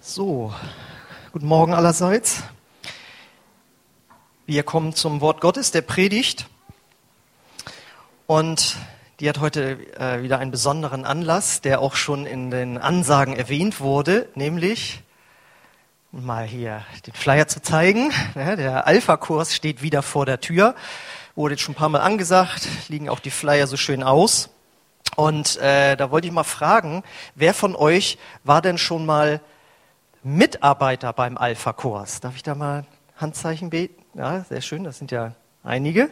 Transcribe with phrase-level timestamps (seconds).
[0.00, 0.54] So,
[1.32, 2.44] guten Morgen allerseits.
[4.46, 6.46] Wir kommen zum Wort Gottes, der Predigt.
[8.28, 8.76] Und
[9.18, 13.80] die hat heute äh, wieder einen besonderen Anlass, der auch schon in den Ansagen erwähnt
[13.80, 15.02] wurde, nämlich
[16.12, 18.12] mal hier den Flyer zu zeigen.
[18.36, 20.76] Ja, der Alpha-Kurs steht wieder vor der Tür.
[21.34, 24.48] Wurde jetzt schon ein paar Mal angesagt, liegen auch die Flyer so schön aus.
[25.16, 27.02] Und äh, da wollte ich mal fragen,
[27.34, 29.40] wer von euch war denn schon mal
[30.28, 32.20] Mitarbeiter beim Alpha-Kurs?
[32.20, 32.84] Darf ich da mal
[33.16, 34.02] Handzeichen beten?
[34.14, 35.32] Ja, sehr schön, das sind ja
[35.64, 36.10] einige.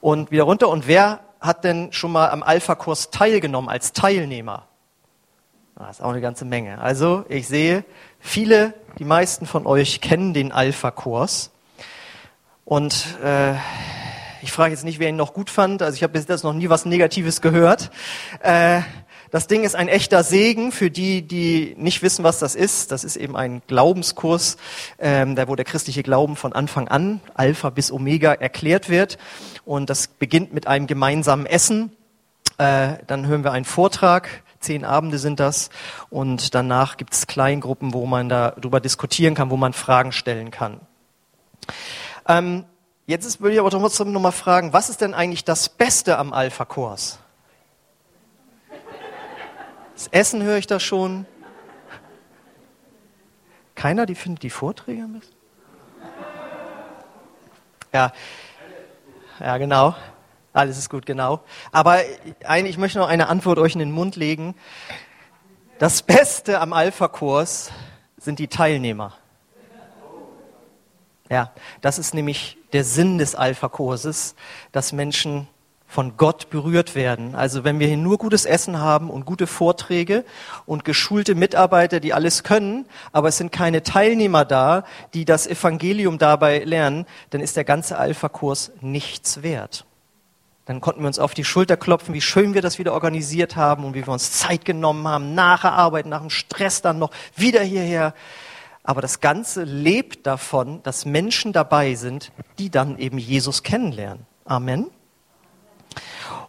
[0.00, 0.68] Und wieder runter.
[0.68, 4.66] Und wer hat denn schon mal am Alpha-Kurs teilgenommen als Teilnehmer?
[5.76, 6.80] Das ist auch eine ganze Menge.
[6.80, 7.84] Also ich sehe,
[8.18, 11.50] viele, die meisten von euch kennen den Alpha-Kurs.
[12.64, 13.54] Und äh,
[14.42, 15.82] ich frage jetzt nicht, wer ihn noch gut fand.
[15.82, 17.92] Also ich habe bis jetzt noch nie was Negatives gehört.
[18.40, 18.80] Äh,
[19.32, 22.92] das Ding ist ein echter Segen für die, die nicht wissen, was das ist.
[22.92, 24.58] Das ist eben ein Glaubenskurs,
[24.98, 29.16] ähm, da wo der christliche Glauben von Anfang an, Alpha bis Omega, erklärt wird.
[29.64, 31.96] Und das beginnt mit einem gemeinsamen Essen.
[32.58, 34.42] Äh, dann hören wir einen Vortrag.
[34.60, 35.70] Zehn Abende sind das.
[36.10, 40.78] Und danach gibt es Kleingruppen, wo man darüber diskutieren kann, wo man Fragen stellen kann.
[42.28, 42.66] Ähm,
[43.06, 46.34] jetzt ist, würde ich aber trotzdem nochmal fragen, was ist denn eigentlich das Beste am
[46.34, 47.18] Alpha-Kurs?
[49.94, 51.26] Das Essen höre ich da schon.
[53.74, 55.34] Keiner, die findet die Vorträge am besten?
[57.92, 58.12] Ja,
[59.40, 59.94] ja, genau.
[60.52, 61.40] Alles ist gut, genau.
[61.72, 62.00] Aber
[62.64, 64.54] ich möchte noch eine Antwort euch in den Mund legen.
[65.78, 67.70] Das Beste am Alpha-Kurs
[68.18, 69.14] sind die Teilnehmer.
[71.30, 74.34] Ja, das ist nämlich der Sinn des Alpha-Kurses,
[74.70, 75.48] dass Menschen
[75.92, 77.34] von Gott berührt werden.
[77.34, 80.24] Also wenn wir hier nur gutes Essen haben und gute Vorträge
[80.64, 86.16] und geschulte Mitarbeiter, die alles können, aber es sind keine Teilnehmer da, die das Evangelium
[86.16, 89.84] dabei lernen, dann ist der ganze Alpha-Kurs nichts wert.
[90.64, 93.84] Dann konnten wir uns auf die Schulter klopfen, wie schön wir das wieder organisiert haben
[93.84, 97.10] und wie wir uns Zeit genommen haben, nach der Arbeit, nach dem Stress dann noch
[97.36, 98.14] wieder hierher.
[98.82, 104.24] Aber das Ganze lebt davon, dass Menschen dabei sind, die dann eben Jesus kennenlernen.
[104.46, 104.86] Amen.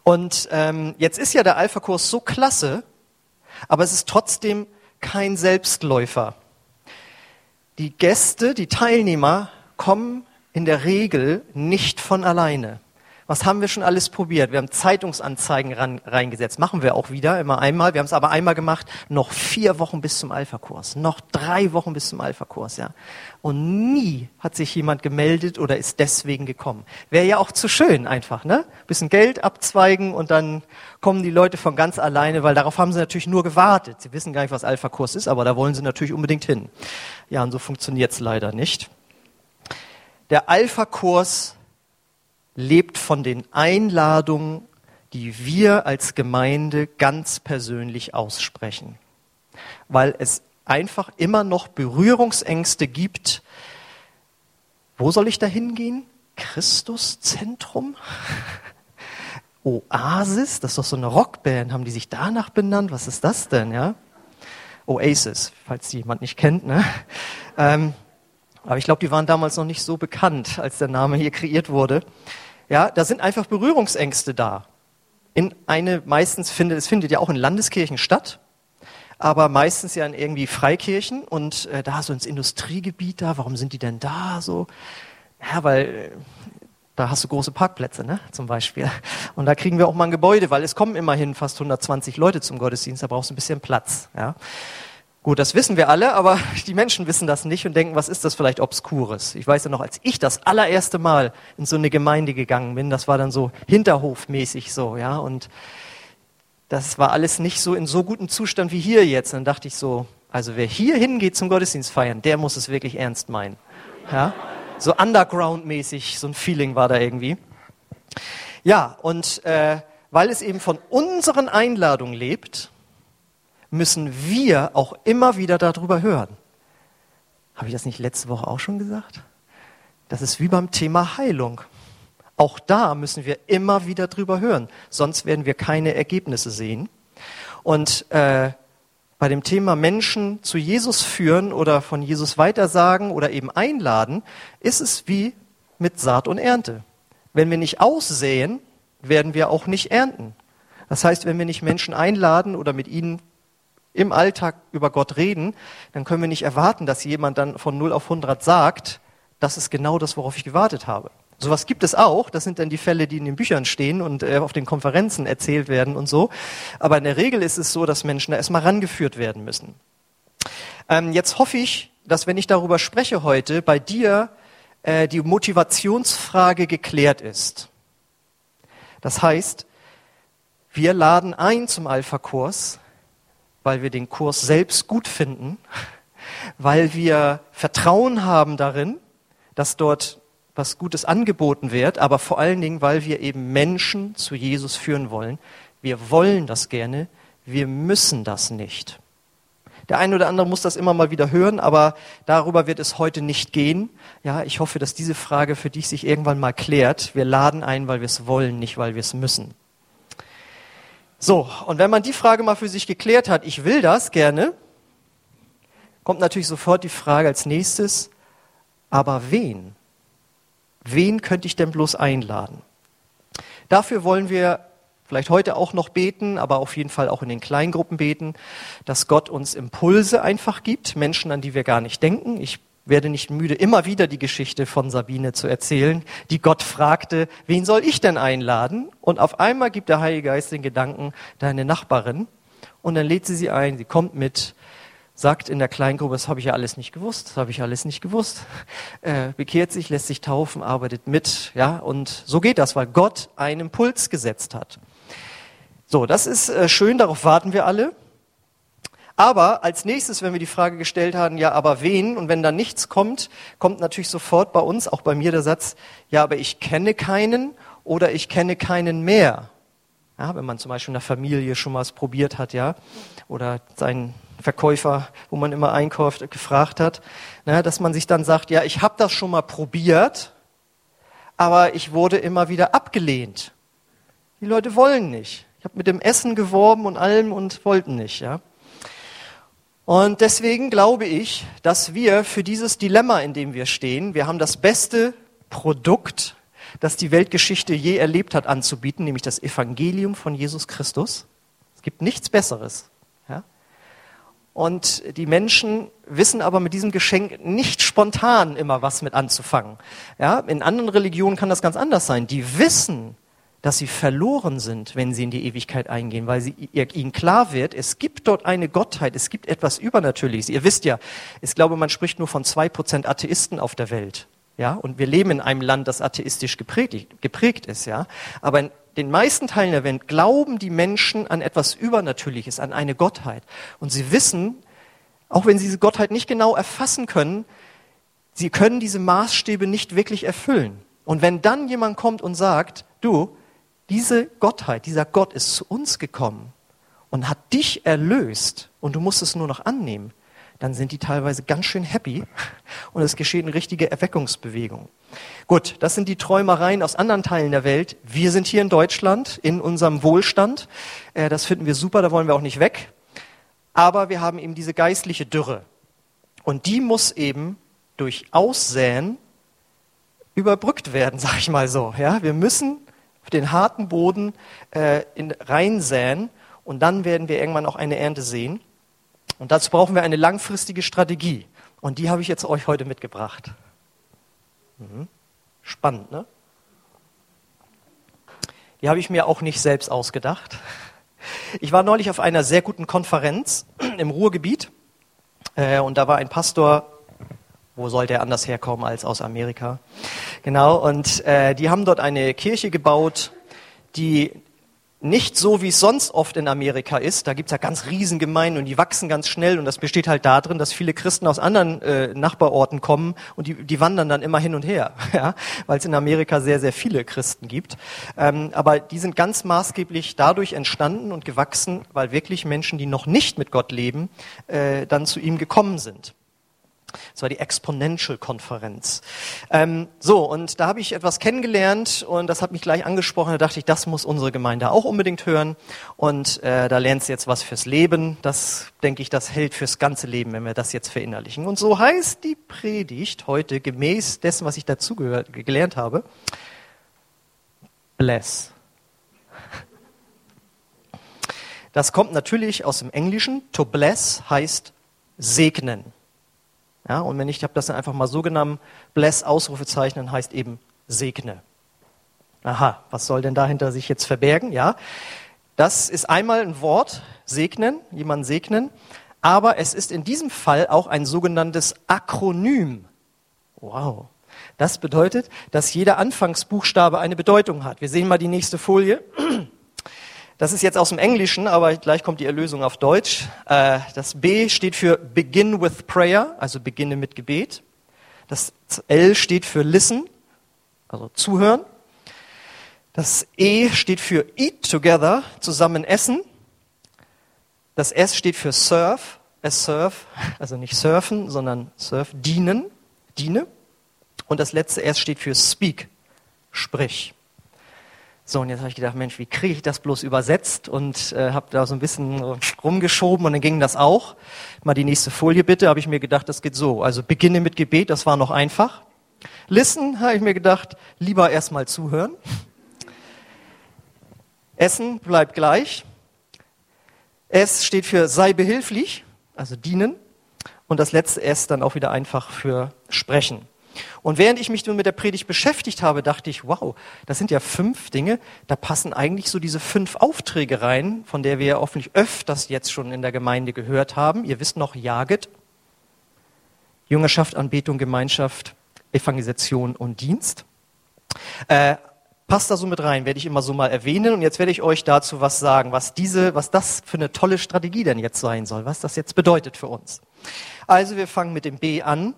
[0.03, 2.83] Und ähm, jetzt ist ja der Alpha-Kurs so klasse,
[3.67, 4.67] aber es ist trotzdem
[4.99, 6.35] kein Selbstläufer.
[7.77, 12.79] Die Gäste, die Teilnehmer kommen in der Regel nicht von alleine.
[13.25, 14.51] Was haben wir schon alles probiert?
[14.51, 16.59] Wir haben Zeitungsanzeigen ran, reingesetzt.
[16.59, 17.93] Machen wir auch wieder, immer einmal.
[17.93, 18.87] Wir haben es aber einmal gemacht.
[19.07, 20.97] Noch vier Wochen bis zum Alpha-Kurs.
[20.97, 22.89] Noch drei Wochen bis zum Alpha-Kurs, ja.
[23.41, 26.85] Und nie hat sich jemand gemeldet oder ist deswegen gekommen.
[27.09, 28.65] Wäre ja auch zu schön einfach, ne?
[28.87, 30.61] Bisschen Geld abzweigen und dann
[30.99, 34.01] kommen die Leute von ganz alleine, weil darauf haben sie natürlich nur gewartet.
[34.01, 36.69] Sie wissen gar nicht, was Alpha-Kurs ist, aber da wollen sie natürlich unbedingt hin.
[37.29, 38.89] Ja, und so funktioniert's leider nicht.
[40.29, 41.55] Der Alpha-Kurs
[42.55, 44.67] lebt von den Einladungen,
[45.13, 48.97] die wir als Gemeinde ganz persönlich aussprechen.
[49.87, 53.43] Weil es einfach immer noch Berührungsängste gibt.
[54.97, 56.05] Wo soll ich da hingehen?
[56.35, 57.95] Christuszentrum?
[59.63, 60.59] Oasis?
[60.59, 61.71] Das ist doch so eine Rockband.
[61.71, 62.91] Haben die sich danach benannt?
[62.91, 63.95] Was ist das denn, ja?
[64.85, 66.83] Oasis, falls die jemand nicht kennt, ne?
[67.57, 67.93] Ähm,
[68.63, 71.69] aber ich glaube, die waren damals noch nicht so bekannt, als der Name hier kreiert
[71.69, 72.01] wurde.
[72.69, 74.65] Ja, da sind einfach Berührungsängste da.
[75.33, 78.39] In eine, meistens findet, es findet ja auch in Landeskirchen statt,
[79.17, 83.73] aber meistens ja in irgendwie Freikirchen und äh, da so ins Industriegebiet da, warum sind
[83.73, 84.67] die denn da so?
[85.41, 86.11] Ja, weil äh,
[86.95, 88.89] da hast du große Parkplätze, ne, zum Beispiel.
[89.35, 92.39] Und da kriegen wir auch mal ein Gebäude, weil es kommen immerhin fast 120 Leute
[92.39, 94.35] zum Gottesdienst, da brauchst du ein bisschen Platz, ja.
[95.23, 98.25] Gut, das wissen wir alle, aber die Menschen wissen das nicht und denken, was ist
[98.25, 99.35] das vielleicht Obskures?
[99.35, 102.89] Ich weiß ja noch, als ich das allererste Mal in so eine Gemeinde gegangen bin,
[102.89, 105.49] das war dann so hinterhofmäßig so, ja, und
[106.67, 109.33] das war alles nicht so in so gutem Zustand wie hier jetzt.
[109.33, 112.99] dann dachte ich so, also wer hier hingeht zum Gottesdienst feiern, der muss es wirklich
[112.99, 113.55] ernst meinen.
[114.11, 114.33] Ja?
[114.77, 117.37] So underground-mäßig, so ein Feeling war da irgendwie.
[118.63, 119.77] Ja, und äh,
[120.11, 122.71] weil es eben von unseren Einladungen lebt,
[123.73, 126.29] müssen wir auch immer wieder darüber hören.
[127.55, 129.23] Habe ich das nicht letzte Woche auch schon gesagt?
[130.09, 131.59] Das ist wie beim Thema Heilung.
[132.37, 136.87] Auch da müssen wir immer wieder drüber hören, sonst werden wir keine Ergebnisse sehen.
[137.63, 138.51] Und äh,
[139.17, 144.21] bei dem Thema Menschen zu Jesus führen oder von Jesus weitersagen oder eben einladen,
[144.59, 145.33] ist es wie
[145.79, 146.83] mit Saat und Ernte.
[147.33, 148.59] Wenn wir nicht aussäen,
[149.01, 150.35] werden wir auch nicht ernten.
[150.89, 153.19] Das heißt, wenn wir nicht Menschen einladen oder mit ihnen
[153.93, 155.55] im Alltag über Gott reden,
[155.91, 158.99] dann können wir nicht erwarten, dass jemand dann von 0 auf 100 sagt,
[159.39, 161.11] das ist genau das, worauf ich gewartet habe.
[161.37, 162.29] Sowas gibt es auch.
[162.29, 165.25] Das sind dann die Fälle, die in den Büchern stehen und äh, auf den Konferenzen
[165.25, 166.29] erzählt werden und so.
[166.79, 169.75] Aber in der Regel ist es so, dass Menschen da erstmal rangeführt werden müssen.
[170.89, 174.29] Ähm, jetzt hoffe ich, dass wenn ich darüber spreche heute, bei dir
[174.83, 177.69] äh, die Motivationsfrage geklärt ist.
[179.01, 179.65] Das heißt,
[180.71, 182.79] wir laden ein zum Alpha-Kurs,
[183.63, 185.57] weil wir den Kurs selbst gut finden,
[186.57, 188.99] weil wir Vertrauen haben darin,
[189.55, 190.19] dass dort
[190.55, 195.09] was Gutes angeboten wird, aber vor allen Dingen, weil wir eben Menschen zu Jesus führen
[195.09, 195.39] wollen.
[195.81, 197.07] Wir wollen das gerne,
[197.45, 198.99] wir müssen das nicht.
[199.89, 201.95] Der eine oder andere muss das immer mal wieder hören, aber
[202.25, 203.89] darüber wird es heute nicht gehen.
[204.23, 207.15] Ja, ich hoffe, dass diese Frage für dich sich irgendwann mal klärt.
[207.15, 209.53] Wir laden ein, weil wir es wollen, nicht weil wir es müssen.
[211.25, 214.51] So, und wenn man die Frage mal für sich geklärt hat, ich will das gerne,
[216.03, 218.09] kommt natürlich sofort die Frage als nächstes,
[218.89, 219.73] aber wen?
[220.83, 222.61] Wen könnte ich denn bloß einladen?
[223.69, 224.65] Dafür wollen wir
[225.05, 228.33] vielleicht heute auch noch beten, aber auf jeden Fall auch in den Kleingruppen beten,
[228.83, 232.41] dass Gott uns Impulse einfach gibt, Menschen, an die wir gar nicht denken.
[232.41, 237.27] Ich werde nicht müde, immer wieder die Geschichte von Sabine zu erzählen, die Gott fragte,
[237.47, 238.91] wen soll ich denn einladen?
[239.01, 242.27] Und auf einmal gibt der Heilige Geist den Gedanken, deine Nachbarin.
[242.81, 244.55] Und dann lädt sie sie ein, sie kommt mit
[245.15, 247.85] sagt in der Kleingruppe, das habe ich ja alles nicht gewusst, das habe ich alles
[247.85, 248.45] nicht gewusst,
[249.01, 253.29] äh, bekehrt sich, lässt sich taufen, arbeitet mit, ja, und so geht das, weil Gott
[253.35, 254.79] einen Impuls gesetzt hat.
[255.85, 257.93] So, das ist äh, schön, darauf warten wir alle.
[259.15, 262.17] Aber als nächstes, wenn wir die Frage gestellt haben, ja, aber wen?
[262.17, 263.29] Und wenn da nichts kommt,
[263.59, 265.75] kommt natürlich sofort bei uns, auch bei mir der Satz,
[266.09, 269.49] ja, aber ich kenne keinen oder ich kenne keinen mehr.
[270.17, 272.75] Ja, wenn man zum Beispiel in der Familie schon mal was probiert hat, ja,
[273.27, 277.01] oder seinen Verkäufer, wo man immer einkauft, gefragt hat,
[277.45, 280.33] na, dass man sich dann sagt, ja, ich habe das schon mal probiert,
[281.37, 283.53] aber ich wurde immer wieder abgelehnt.
[284.41, 285.45] Die Leute wollen nicht.
[285.59, 288.41] Ich habe mit dem Essen geworben und allem und wollten nicht, ja.
[289.85, 294.39] Und deswegen glaube ich, dass wir für dieses Dilemma, in dem wir stehen, wir haben
[294.39, 295.13] das beste
[295.49, 296.35] Produkt,
[296.79, 301.25] das die Weltgeschichte je erlebt hat, anzubieten, nämlich das Evangelium von Jesus Christus.
[301.75, 302.89] Es gibt nichts Besseres.
[304.53, 309.79] Und die Menschen wissen aber mit diesem Geschenk nicht spontan immer was mit anzufangen.
[310.19, 312.27] Ja, in anderen Religionen kann das ganz anders sein.
[312.27, 313.17] Die wissen,
[313.63, 317.73] dass sie verloren sind, wenn sie in die Ewigkeit eingehen, weil sie, ihnen klar wird,
[317.73, 320.49] es gibt dort eine Gottheit, es gibt etwas Übernatürliches.
[320.49, 320.99] Ihr wisst ja,
[321.39, 324.27] ich glaube, man spricht nur von zwei Prozent Atheisten auf der Welt.
[324.57, 328.05] Ja, und wir leben in einem Land, das atheistisch geprägt, geprägt ist, ja.
[328.41, 332.95] Aber in den meisten Teilen der Welt glauben die Menschen an etwas Übernatürliches, an eine
[332.95, 333.43] Gottheit.
[333.79, 334.57] Und sie wissen,
[335.29, 337.45] auch wenn sie diese Gottheit nicht genau erfassen können,
[338.33, 340.81] sie können diese Maßstäbe nicht wirklich erfüllen.
[341.05, 343.37] Und wenn dann jemand kommt und sagt, du,
[343.93, 346.51] diese Gottheit, dieser Gott ist zu uns gekommen
[347.11, 350.13] und hat dich erlöst und du musst es nur noch annehmen,
[350.57, 352.23] dann sind die teilweise ganz schön happy
[352.93, 354.89] und es geschieht eine richtige Erweckungsbewegung.
[355.45, 357.95] Gut, das sind die Träumereien aus anderen Teilen der Welt.
[358.01, 360.67] Wir sind hier in Deutschland in unserem Wohlstand.
[361.13, 362.91] Äh, das finden wir super, da wollen wir auch nicht weg.
[363.75, 365.65] Aber wir haben eben diese geistliche Dürre.
[366.43, 367.57] Und die muss eben
[367.97, 369.19] durch Aussäen
[370.33, 371.93] überbrückt werden, sag ich mal so.
[371.95, 372.79] Ja, wir müssen
[373.23, 374.33] auf den harten Boden
[374.71, 376.29] äh, in, reinsäen
[376.63, 378.61] und dann werden wir irgendwann auch eine Ernte sehen.
[379.39, 381.47] Und dazu brauchen wir eine langfristige Strategie.
[381.81, 383.51] Und die habe ich jetzt euch heute mitgebracht.
[384.77, 385.07] Mhm.
[385.61, 386.25] Spannend, ne?
[388.81, 390.57] Die habe ich mir auch nicht selbst ausgedacht.
[391.61, 393.65] Ich war neulich auf einer sehr guten Konferenz
[393.97, 394.71] im Ruhrgebiet
[395.55, 396.92] äh, und da war ein Pastor,
[397.75, 399.79] wo sollte er anders herkommen als aus Amerika?
[400.43, 403.31] Genau, und äh, die haben dort eine Kirche gebaut,
[403.95, 404.31] die
[405.03, 407.27] nicht so, wie es sonst oft in Amerika ist.
[407.27, 410.57] Da gibt's ja ganz Riesengemeinden und die wachsen ganz schnell und das besteht halt darin,
[410.57, 414.55] dass viele Christen aus anderen äh, Nachbarorten kommen und die, die wandern dann immer hin
[414.55, 415.35] und her, ja,
[415.67, 417.75] weil es in Amerika sehr, sehr viele Christen gibt.
[418.17, 423.05] Ähm, aber die sind ganz maßgeblich dadurch entstanden und gewachsen, weil wirklich Menschen, die noch
[423.05, 424.09] nicht mit Gott leben,
[424.47, 426.13] äh, dann zu ihm gekommen sind.
[427.13, 429.01] Das war die Exponential-Konferenz.
[429.49, 433.31] Ähm, so, und da habe ich etwas kennengelernt und das hat mich gleich angesprochen.
[433.31, 435.55] Da dachte ich, das muss unsere Gemeinde auch unbedingt hören.
[435.97, 438.17] Und äh, da lernst du jetzt was fürs Leben.
[438.21, 441.45] Das, denke ich, das hält fürs ganze Leben, wenn wir das jetzt verinnerlichen.
[441.47, 446.03] Und so heißt die Predigt heute gemäß dessen, was ich dazu gehört, gelernt habe.
[447.97, 448.51] Bless.
[451.73, 453.41] Das kommt natürlich aus dem Englischen.
[453.51, 454.73] To bless heißt
[455.17, 455.85] segnen.
[456.87, 458.59] Ja, und wenn ich, ich habe das dann einfach mal so genannt,
[458.93, 461.41] bless Ausrufezeichen heißt eben segne.
[462.43, 464.51] Aha, was soll denn dahinter sich jetzt verbergen?
[464.51, 464.75] Ja,
[465.55, 468.69] das ist einmal ein Wort, segnen, jemanden segnen,
[469.21, 472.85] aber es ist in diesem Fall auch ein sogenanntes Akronym.
[473.61, 474.07] Wow.
[474.57, 477.79] Das bedeutet, dass jeder Anfangsbuchstabe eine Bedeutung hat.
[477.79, 479.01] Wir sehen mal die nächste Folie.
[480.37, 483.25] Das ist jetzt aus dem Englischen, aber gleich kommt die Erlösung auf Deutsch.
[483.45, 487.61] Äh, das B steht für Begin with Prayer, also beginne mit Gebet.
[488.27, 488.53] Das
[488.87, 490.09] L steht für Listen,
[490.87, 491.61] also zuhören.
[492.93, 496.21] Das E steht für Eat Together, zusammen essen.
[497.75, 499.01] Das S steht für Serve,
[499.41, 499.95] es serve,
[500.39, 502.71] also nicht surfen, sondern surf, dienen,
[503.17, 503.45] diene.
[504.27, 505.89] Und das letzte S steht für Speak,
[506.51, 507.13] sprich.
[508.25, 510.69] So, und jetzt habe ich gedacht, Mensch, wie kriege ich das bloß übersetzt?
[510.69, 514.15] Und äh, habe da so ein bisschen rumgeschoben und dann ging das auch.
[514.63, 516.83] Mal die nächste Folie bitte, habe ich mir gedacht, das geht so.
[516.83, 518.83] Also beginne mit Gebet, das war noch einfach.
[519.49, 522.15] Listen, habe ich mir gedacht, lieber erstmal zuhören.
[524.55, 525.83] Essen bleibt gleich.
[527.27, 529.03] S steht für sei behilflich,
[529.35, 529.95] also dienen.
[530.67, 533.45] Und das letzte S dann auch wieder einfach für sprechen.
[534.01, 536.75] Und während ich mich nun mit der Predigt beschäftigt habe, dachte ich, wow,
[537.05, 541.39] das sind ja fünf Dinge, da passen eigentlich so diese fünf Aufträge rein, von der
[541.39, 544.25] wir ja hoffentlich öfters jetzt schon in der Gemeinde gehört haben.
[544.25, 545.29] Ihr wisst noch, jaget,
[546.87, 548.55] Jüngerschaft, Anbetung, Gemeinschaft,
[548.91, 550.45] Evangelisation und Dienst.
[551.47, 551.77] Äh,
[552.27, 554.13] passt da so mit rein, werde ich immer so mal erwähnen.
[554.13, 557.37] Und jetzt werde ich euch dazu was sagen, was diese, was das für eine tolle
[557.37, 560.01] Strategie denn jetzt sein soll, was das jetzt bedeutet für uns.
[560.67, 562.15] Also wir fangen mit dem B an.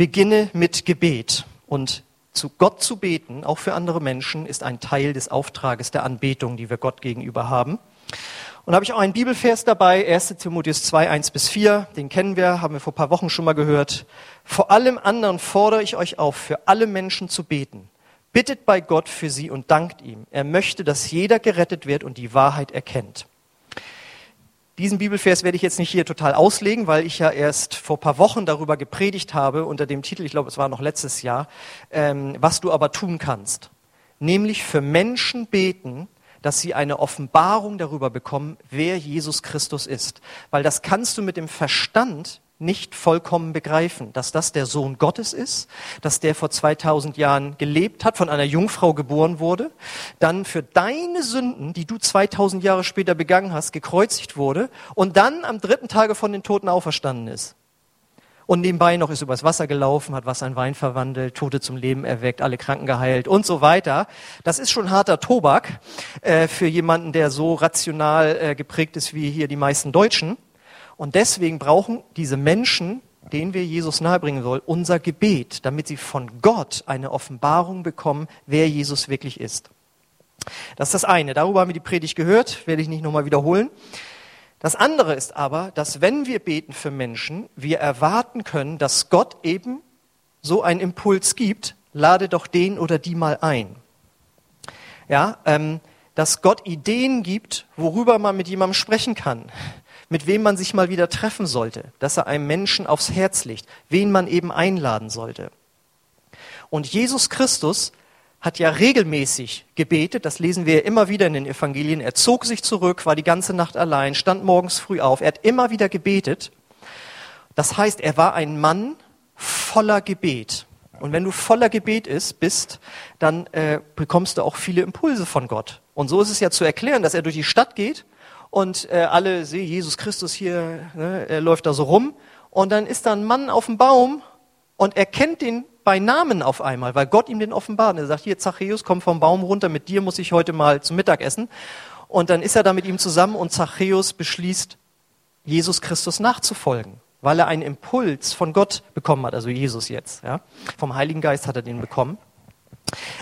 [0.00, 1.44] Beginne mit Gebet.
[1.66, 6.04] Und zu Gott zu beten, auch für andere Menschen, ist ein Teil des Auftrages der
[6.04, 7.72] Anbetung, die wir Gott gegenüber haben.
[8.64, 12.08] Und da habe ich auch einen Bibelvers dabei, 1 Timotheus 2, 1 bis 4, den
[12.08, 14.06] kennen wir, haben wir vor ein paar Wochen schon mal gehört.
[14.42, 17.90] Vor allem anderen fordere ich euch auf, für alle Menschen zu beten.
[18.32, 20.24] Bittet bei Gott für sie und dankt ihm.
[20.30, 23.26] Er möchte, dass jeder gerettet wird und die Wahrheit erkennt.
[24.80, 28.00] Diesen Bibelvers werde ich jetzt nicht hier total auslegen, weil ich ja erst vor ein
[28.00, 31.48] paar Wochen darüber gepredigt habe unter dem Titel, ich glaube, es war noch letztes Jahr,
[31.90, 33.68] ähm, was du aber tun kannst.
[34.20, 36.08] Nämlich für Menschen beten,
[36.40, 40.22] dass sie eine Offenbarung darüber bekommen, wer Jesus Christus ist.
[40.50, 45.32] Weil das kannst du mit dem Verstand nicht vollkommen begreifen, dass das der Sohn Gottes
[45.32, 45.68] ist,
[46.02, 49.70] dass der vor 2000 Jahren gelebt hat, von einer Jungfrau geboren wurde,
[50.18, 55.44] dann für deine Sünden, die du 2000 Jahre später begangen hast, gekreuzigt wurde und dann
[55.44, 57.56] am dritten Tage von den Toten auferstanden ist.
[58.50, 62.04] Und nebenbei noch ist übers Wasser gelaufen, hat Wasser in Wein verwandelt, Tote zum Leben
[62.04, 64.08] erweckt, alle Kranken geheilt und so weiter.
[64.42, 65.78] Das ist schon harter Tobak
[66.20, 70.36] äh, für jemanden, der so rational äh, geprägt ist wie hier die meisten Deutschen.
[71.00, 73.00] Und deswegen brauchen diese Menschen,
[73.32, 78.68] denen wir Jesus nahebringen sollen, unser Gebet, damit sie von Gott eine Offenbarung bekommen, wer
[78.68, 79.70] Jesus wirklich ist.
[80.76, 81.32] Das ist das eine.
[81.32, 83.70] Darüber haben wir die Predigt gehört, werde ich nicht nochmal wiederholen.
[84.58, 89.38] Das andere ist aber, dass wenn wir beten für Menschen, wir erwarten können, dass Gott
[89.42, 89.80] eben
[90.42, 93.74] so einen Impuls gibt, lade doch den oder die mal ein.
[95.08, 95.80] Ja, ähm,
[96.14, 99.50] dass Gott Ideen gibt, worüber man mit jemandem sprechen kann
[100.10, 103.66] mit wem man sich mal wieder treffen sollte, dass er einem Menschen aufs Herz legt,
[103.88, 105.50] wen man eben einladen sollte.
[106.68, 107.92] Und Jesus Christus
[108.40, 112.00] hat ja regelmäßig gebetet, das lesen wir immer wieder in den Evangelien.
[112.00, 115.20] Er zog sich zurück, war die ganze Nacht allein, stand morgens früh auf.
[115.20, 116.50] Er hat immer wieder gebetet.
[117.54, 118.96] Das heißt, er war ein Mann
[119.36, 120.66] voller Gebet.
[120.98, 122.80] Und wenn du voller Gebet ist, bist,
[123.18, 125.80] dann äh, bekommst du auch viele Impulse von Gott.
[125.94, 128.04] Und so ist es ja zu erklären, dass er durch die Stadt geht
[128.50, 132.14] und äh, alle sehen Jesus Christus hier, ne, er läuft da so rum
[132.50, 134.22] und dann ist da ein Mann auf dem Baum
[134.76, 137.96] und er kennt den bei Namen auf einmal, weil Gott ihm den offenbart.
[137.98, 140.96] Er sagt, hier Zachäus, komm vom Baum runter, mit dir muss ich heute mal zum
[140.96, 141.48] Mittag essen.
[142.08, 144.76] Und dann ist er da mit ihm zusammen und Zachäus beschließt,
[145.44, 150.22] Jesus Christus nachzufolgen, weil er einen Impuls von Gott bekommen hat, also Jesus jetzt.
[150.22, 150.40] Ja?
[150.76, 152.18] Vom Heiligen Geist hat er den bekommen.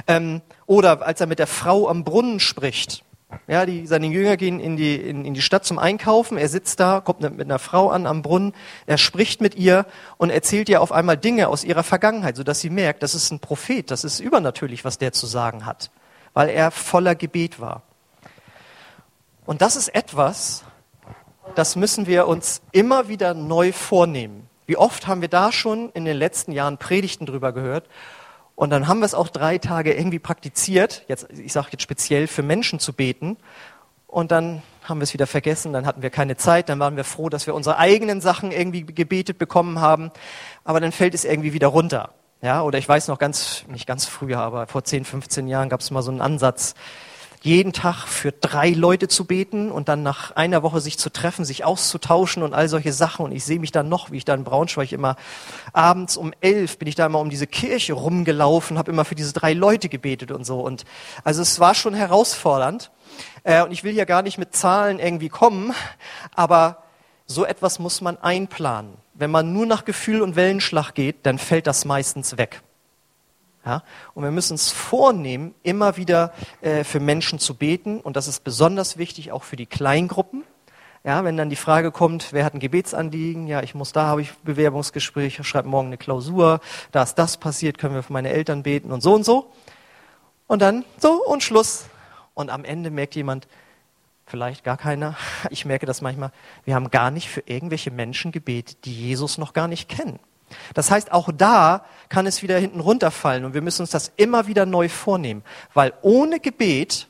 [0.06, 3.04] Ähm, oder als er mit der Frau am Brunnen spricht,
[3.46, 6.38] ja, die, seine Jünger gehen in die, in, in die Stadt zum Einkaufen.
[6.38, 8.54] Er sitzt da, kommt mit einer Frau an am Brunnen.
[8.86, 12.70] Er spricht mit ihr und erzählt ihr auf einmal Dinge aus ihrer Vergangenheit, sodass sie
[12.70, 15.90] merkt, das ist ein Prophet, das ist übernatürlich, was der zu sagen hat,
[16.32, 17.82] weil er voller Gebet war.
[19.44, 20.64] Und das ist etwas,
[21.54, 24.48] das müssen wir uns immer wieder neu vornehmen.
[24.66, 27.88] Wie oft haben wir da schon in den letzten Jahren Predigten drüber gehört
[28.58, 31.04] und dann haben wir es auch drei Tage irgendwie praktiziert.
[31.06, 33.36] Jetzt, ich sage jetzt speziell für Menschen zu beten.
[34.08, 37.04] Und dann haben wir es wieder vergessen, dann hatten wir keine Zeit, dann waren wir
[37.04, 40.10] froh, dass wir unsere eigenen Sachen irgendwie gebetet bekommen haben,
[40.64, 42.14] aber dann fällt es irgendwie wieder runter.
[42.42, 45.78] Ja, oder ich weiß noch ganz, nicht ganz früher, aber vor 10, 15 Jahren gab
[45.78, 46.74] es mal so einen Ansatz,
[47.42, 51.44] jeden Tag für drei Leute zu beten und dann nach einer Woche sich zu treffen,
[51.44, 53.24] sich auszutauschen und all solche Sachen.
[53.24, 55.16] Und ich sehe mich dann noch, wie ich da in Braunschweig immer
[55.72, 59.32] abends um elf bin ich da immer um diese Kirche rumgelaufen, habe immer für diese
[59.32, 60.60] drei Leute gebetet und so.
[60.60, 60.84] Und
[61.24, 62.90] also es war schon herausfordernd.
[63.44, 65.72] Äh, und ich will ja gar nicht mit Zahlen irgendwie kommen,
[66.34, 66.82] aber
[67.26, 68.94] so etwas muss man einplanen.
[69.14, 72.62] Wenn man nur nach Gefühl und Wellenschlag geht, dann fällt das meistens weg.
[73.64, 73.82] Ja?
[74.14, 78.00] Und wir müssen es vornehmen, immer wieder äh, für Menschen zu beten.
[78.00, 80.44] Und das ist besonders wichtig auch für die Kleingruppen.
[81.04, 83.46] Ja, wenn dann die Frage kommt, wer hat ein Gebetsanliegen?
[83.46, 86.60] Ja, ich muss da, habe ich Bewerbungsgespräch, schreibe morgen eine Klausur,
[86.90, 89.52] da ist das passiert, können wir für meine Eltern beten und so und so.
[90.48, 91.86] Und dann so und Schluss.
[92.34, 93.46] Und am Ende merkt jemand,
[94.26, 95.16] vielleicht gar keiner,
[95.50, 96.32] ich merke das manchmal,
[96.64, 100.18] wir haben gar nicht für irgendwelche Menschen gebetet, die Jesus noch gar nicht kennen.
[100.74, 104.46] Das heißt, auch da kann es wieder hinten runterfallen und wir müssen uns das immer
[104.46, 105.42] wieder neu vornehmen,
[105.74, 107.08] weil ohne Gebet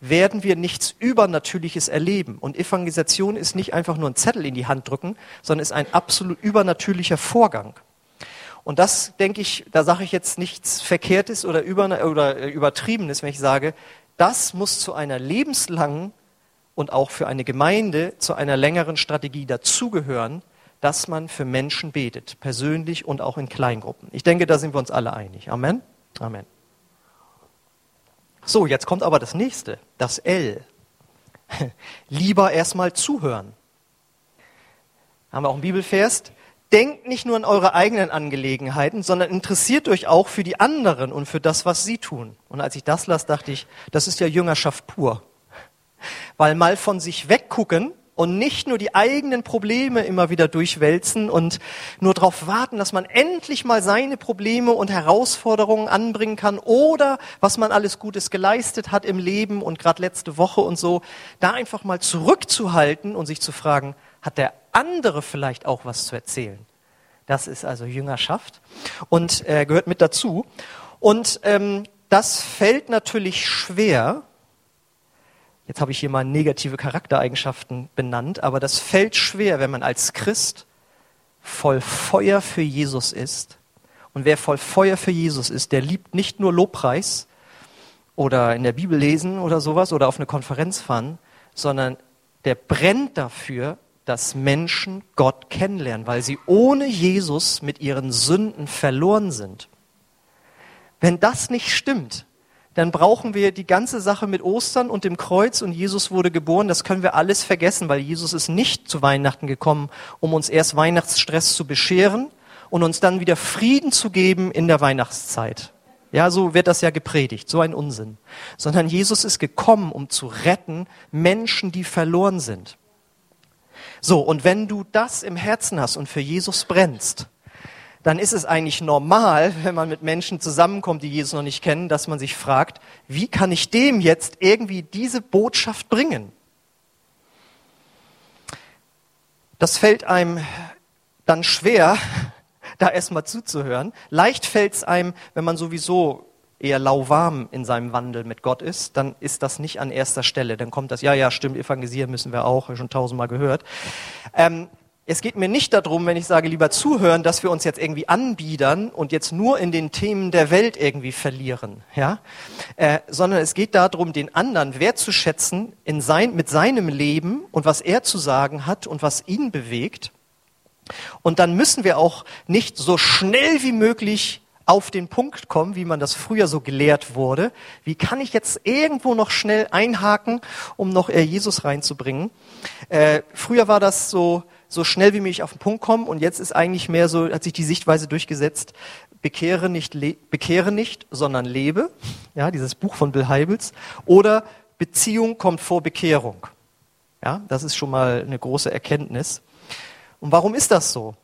[0.00, 2.38] werden wir nichts Übernatürliches erleben.
[2.38, 5.92] Und Evangelisation ist nicht einfach nur ein Zettel in die Hand drücken, sondern ist ein
[5.92, 7.74] absolut übernatürlicher Vorgang.
[8.62, 13.22] Und das, denke ich, da sage ich jetzt nichts Verkehrtes oder, über, oder äh, Übertriebenes,
[13.22, 13.74] wenn ich sage,
[14.16, 16.12] das muss zu einer lebenslangen
[16.74, 20.42] und auch für eine Gemeinde zu einer längeren Strategie dazugehören,
[20.86, 24.08] dass man für Menschen betet, persönlich und auch in Kleingruppen.
[24.12, 25.50] Ich denke, da sind wir uns alle einig.
[25.50, 25.82] Amen.
[26.20, 26.46] Amen.
[28.44, 30.64] So, jetzt kommt aber das nächste, das L.
[32.08, 33.52] Lieber erstmal zuhören.
[35.32, 36.22] Haben wir auch einen Bibelvers?
[36.70, 41.26] Denkt nicht nur an eure eigenen Angelegenheiten, sondern interessiert euch auch für die anderen und
[41.26, 42.36] für das, was sie tun.
[42.48, 45.24] Und als ich das las, dachte ich, das ist ja Jüngerschaft pur.
[46.36, 51.60] Weil mal von sich weggucken und nicht nur die eigenen Probleme immer wieder durchwälzen und
[52.00, 57.58] nur darauf warten, dass man endlich mal seine Probleme und Herausforderungen anbringen kann oder was
[57.58, 61.02] man alles Gutes geleistet hat im Leben und gerade letzte Woche und so,
[61.38, 66.16] da einfach mal zurückzuhalten und sich zu fragen, hat der andere vielleicht auch was zu
[66.16, 66.58] erzählen?
[67.26, 68.60] Das ist also Jüngerschaft
[69.10, 70.46] und äh, gehört mit dazu.
[71.00, 74.22] Und ähm, das fällt natürlich schwer,
[75.66, 80.12] Jetzt habe ich hier mal negative Charaktereigenschaften benannt, aber das fällt schwer, wenn man als
[80.12, 80.66] Christ
[81.40, 83.58] voll Feuer für Jesus ist.
[84.12, 87.26] Und wer voll Feuer für Jesus ist, der liebt nicht nur Lobpreis
[88.14, 91.18] oder in der Bibel lesen oder sowas oder auf eine Konferenz fahren,
[91.54, 91.96] sondern
[92.44, 99.32] der brennt dafür, dass Menschen Gott kennenlernen, weil sie ohne Jesus mit ihren Sünden verloren
[99.32, 99.68] sind.
[101.00, 102.24] Wenn das nicht stimmt,
[102.76, 106.68] dann brauchen wir die ganze Sache mit Ostern und dem Kreuz und Jesus wurde geboren.
[106.68, 109.88] Das können wir alles vergessen, weil Jesus ist nicht zu Weihnachten gekommen,
[110.20, 112.28] um uns erst Weihnachtsstress zu bescheren
[112.68, 115.72] und uns dann wieder Frieden zu geben in der Weihnachtszeit.
[116.12, 118.18] Ja, so wird das ja gepredigt, so ein Unsinn.
[118.58, 122.76] Sondern Jesus ist gekommen, um zu retten Menschen, die verloren sind.
[124.02, 127.26] So, und wenn du das im Herzen hast und für Jesus brennst,
[128.06, 131.88] dann ist es eigentlich normal, wenn man mit Menschen zusammenkommt, die Jesus noch nicht kennen,
[131.88, 136.30] dass man sich fragt, wie kann ich dem jetzt irgendwie diese Botschaft bringen?
[139.58, 140.38] Das fällt einem
[141.24, 141.98] dann schwer,
[142.78, 143.92] da erstmal zuzuhören.
[144.10, 146.26] Leicht fällt es einem, wenn man sowieso
[146.60, 150.56] eher lauwarm in seinem Wandel mit Gott ist, dann ist das nicht an erster Stelle.
[150.56, 153.64] Dann kommt das, ja, ja, stimmt, evangelisieren müssen wir auch, schon tausendmal gehört.
[154.32, 154.68] Ähm,
[155.08, 158.08] es geht mir nicht darum, wenn ich sage, lieber zuhören, dass wir uns jetzt irgendwie
[158.08, 162.18] anbiedern und jetzt nur in den Themen der Welt irgendwie verlieren, ja,
[162.74, 167.80] äh, sondern es geht darum, den anderen wertzuschätzen in sein, mit seinem Leben und was
[167.80, 170.10] er zu sagen hat und was ihn bewegt.
[171.22, 175.84] Und dann müssen wir auch nicht so schnell wie möglich auf den Punkt kommen, wie
[175.84, 177.52] man das früher so gelehrt wurde.
[177.84, 180.40] Wie kann ich jetzt irgendwo noch schnell einhaken,
[180.76, 182.32] um noch eher Jesus reinzubringen?
[182.88, 186.40] Äh, früher war das so, so schnell wie möglich auf den Punkt kommen und jetzt
[186.40, 188.72] ist eigentlich mehr so, hat sich die Sichtweise durchgesetzt,
[189.22, 189.96] bekehre nicht,
[190.30, 191.90] bekehre nicht, sondern lebe.
[192.34, 193.72] Ja, dieses Buch von Bill Heibels.
[194.04, 194.44] Oder
[194.78, 196.46] Beziehung kommt vor Bekehrung.
[197.24, 199.42] Ja, das ist schon mal eine große Erkenntnis.
[200.20, 201.14] Und warum ist das so?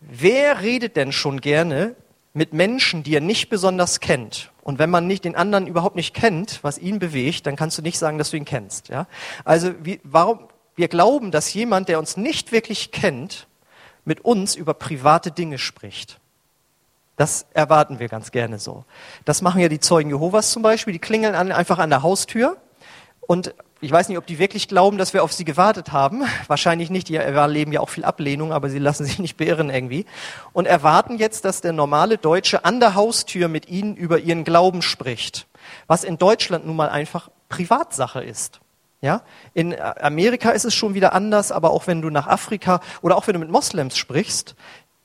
[0.00, 1.96] Wer redet denn schon gerne
[2.32, 4.52] mit Menschen, die er nicht besonders kennt?
[4.62, 7.82] Und wenn man nicht den anderen überhaupt nicht kennt, was ihn bewegt, dann kannst du
[7.82, 8.88] nicht sagen, dass du ihn kennst.
[8.88, 9.06] Ja?
[9.44, 10.40] Also wie, warum,
[10.78, 13.48] wir glauben, dass jemand, der uns nicht wirklich kennt,
[14.04, 16.20] mit uns über private Dinge spricht.
[17.16, 18.84] Das erwarten wir ganz gerne so.
[19.24, 20.92] Das machen ja die Zeugen Jehovas zum Beispiel.
[20.92, 22.56] Die klingeln an, einfach an der Haustür
[23.20, 26.22] Und ich weiß nicht, ob die wirklich glauben, dass wir auf sie gewartet haben.
[26.46, 27.08] Wahrscheinlich nicht.
[27.08, 30.06] Die erleben ja auch viel Ablehnung, aber sie lassen sich nicht beirren irgendwie.
[30.52, 34.80] Und erwarten jetzt, dass der normale Deutsche an der Haustür mit ihnen über ihren Glauben
[34.80, 35.48] spricht.
[35.88, 38.60] Was in Deutschland nun mal einfach Privatsache ist.
[39.00, 39.22] Ja,
[39.54, 43.28] in Amerika ist es schon wieder anders, aber auch wenn du nach Afrika oder auch
[43.28, 44.56] wenn du mit Moslems sprichst,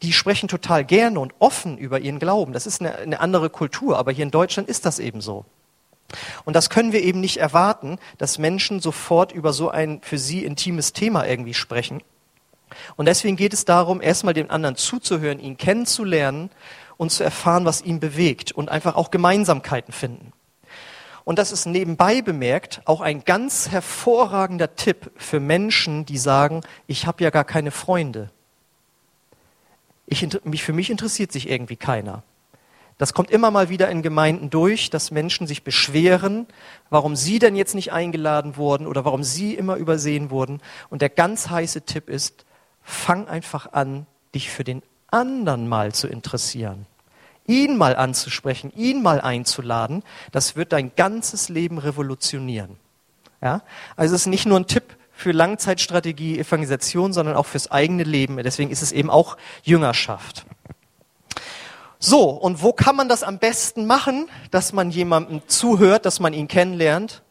[0.01, 2.53] die sprechen total gerne und offen über ihren Glauben.
[2.53, 5.45] Das ist eine, eine andere Kultur, aber hier in Deutschland ist das eben so.
[6.43, 10.43] Und das können wir eben nicht erwarten, dass Menschen sofort über so ein für sie
[10.43, 12.03] intimes Thema irgendwie sprechen.
[12.95, 16.49] Und deswegen geht es darum, erstmal dem anderen zuzuhören, ihn kennenzulernen
[16.97, 20.33] und zu erfahren, was ihn bewegt und einfach auch Gemeinsamkeiten finden.
[21.25, 27.07] Und das ist nebenbei bemerkt auch ein ganz hervorragender Tipp für Menschen, die sagen, ich
[27.07, 28.29] habe ja gar keine Freunde.
[30.05, 32.23] Ich, mich, für mich interessiert sich irgendwie keiner.
[32.97, 36.45] Das kommt immer mal wieder in Gemeinden durch, dass Menschen sich beschweren,
[36.89, 40.61] warum sie denn jetzt nicht eingeladen wurden oder warum sie immer übersehen wurden.
[40.89, 42.45] Und der ganz heiße Tipp ist,
[42.81, 44.05] fang einfach an,
[44.35, 46.85] dich für den anderen mal zu interessieren.
[47.45, 52.77] Ihn mal anzusprechen, ihn mal einzuladen, das wird dein ganzes Leben revolutionieren.
[53.41, 53.61] Ja?
[53.95, 58.37] Also es ist nicht nur ein Tipp für Langzeitstrategie, Evangelisation, sondern auch fürs eigene Leben.
[58.37, 60.45] Deswegen ist es eben auch Jüngerschaft.
[61.99, 66.33] So, und wo kann man das am besten machen, dass man jemandem zuhört, dass man
[66.33, 67.21] ihn kennenlernt?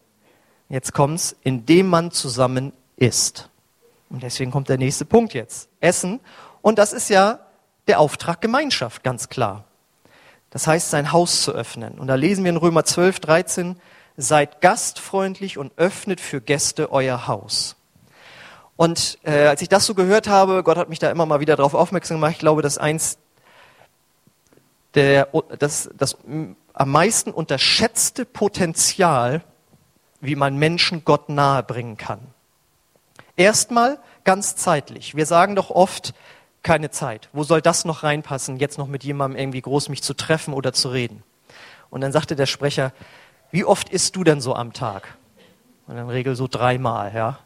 [0.70, 3.50] Jetzt kommt's, indem man zusammen isst.
[4.08, 5.68] Und deswegen kommt der nächste Punkt jetzt.
[5.80, 6.20] Essen.
[6.62, 7.40] Und das ist ja
[7.86, 9.64] der Auftrag Gemeinschaft, ganz klar.
[10.52, 11.98] Das heißt, sein Haus zu öffnen.
[11.98, 13.76] Und da lesen wir in Römer 12, 13,
[14.18, 17.76] seid gastfreundlich und öffnet für Gäste euer Haus.
[18.76, 21.56] Und äh, als ich das so gehört habe, Gott hat mich da immer mal wieder
[21.56, 23.16] darauf aufmerksam gemacht, ich glaube, dass eins
[24.94, 26.18] der, das, das
[26.74, 29.42] am meisten unterschätzte Potenzial,
[30.20, 32.20] wie man Menschen Gott nahe bringen kann.
[33.36, 35.14] Erstmal ganz zeitlich.
[35.14, 36.12] Wir sagen doch oft,
[36.62, 37.28] keine Zeit.
[37.32, 40.72] Wo soll das noch reinpassen, jetzt noch mit jemandem irgendwie groß mich zu treffen oder
[40.72, 41.22] zu reden?
[41.90, 42.92] Und dann sagte der Sprecher,
[43.50, 45.16] wie oft isst du denn so am Tag?
[45.86, 47.38] Und in der Regel so dreimal, ja.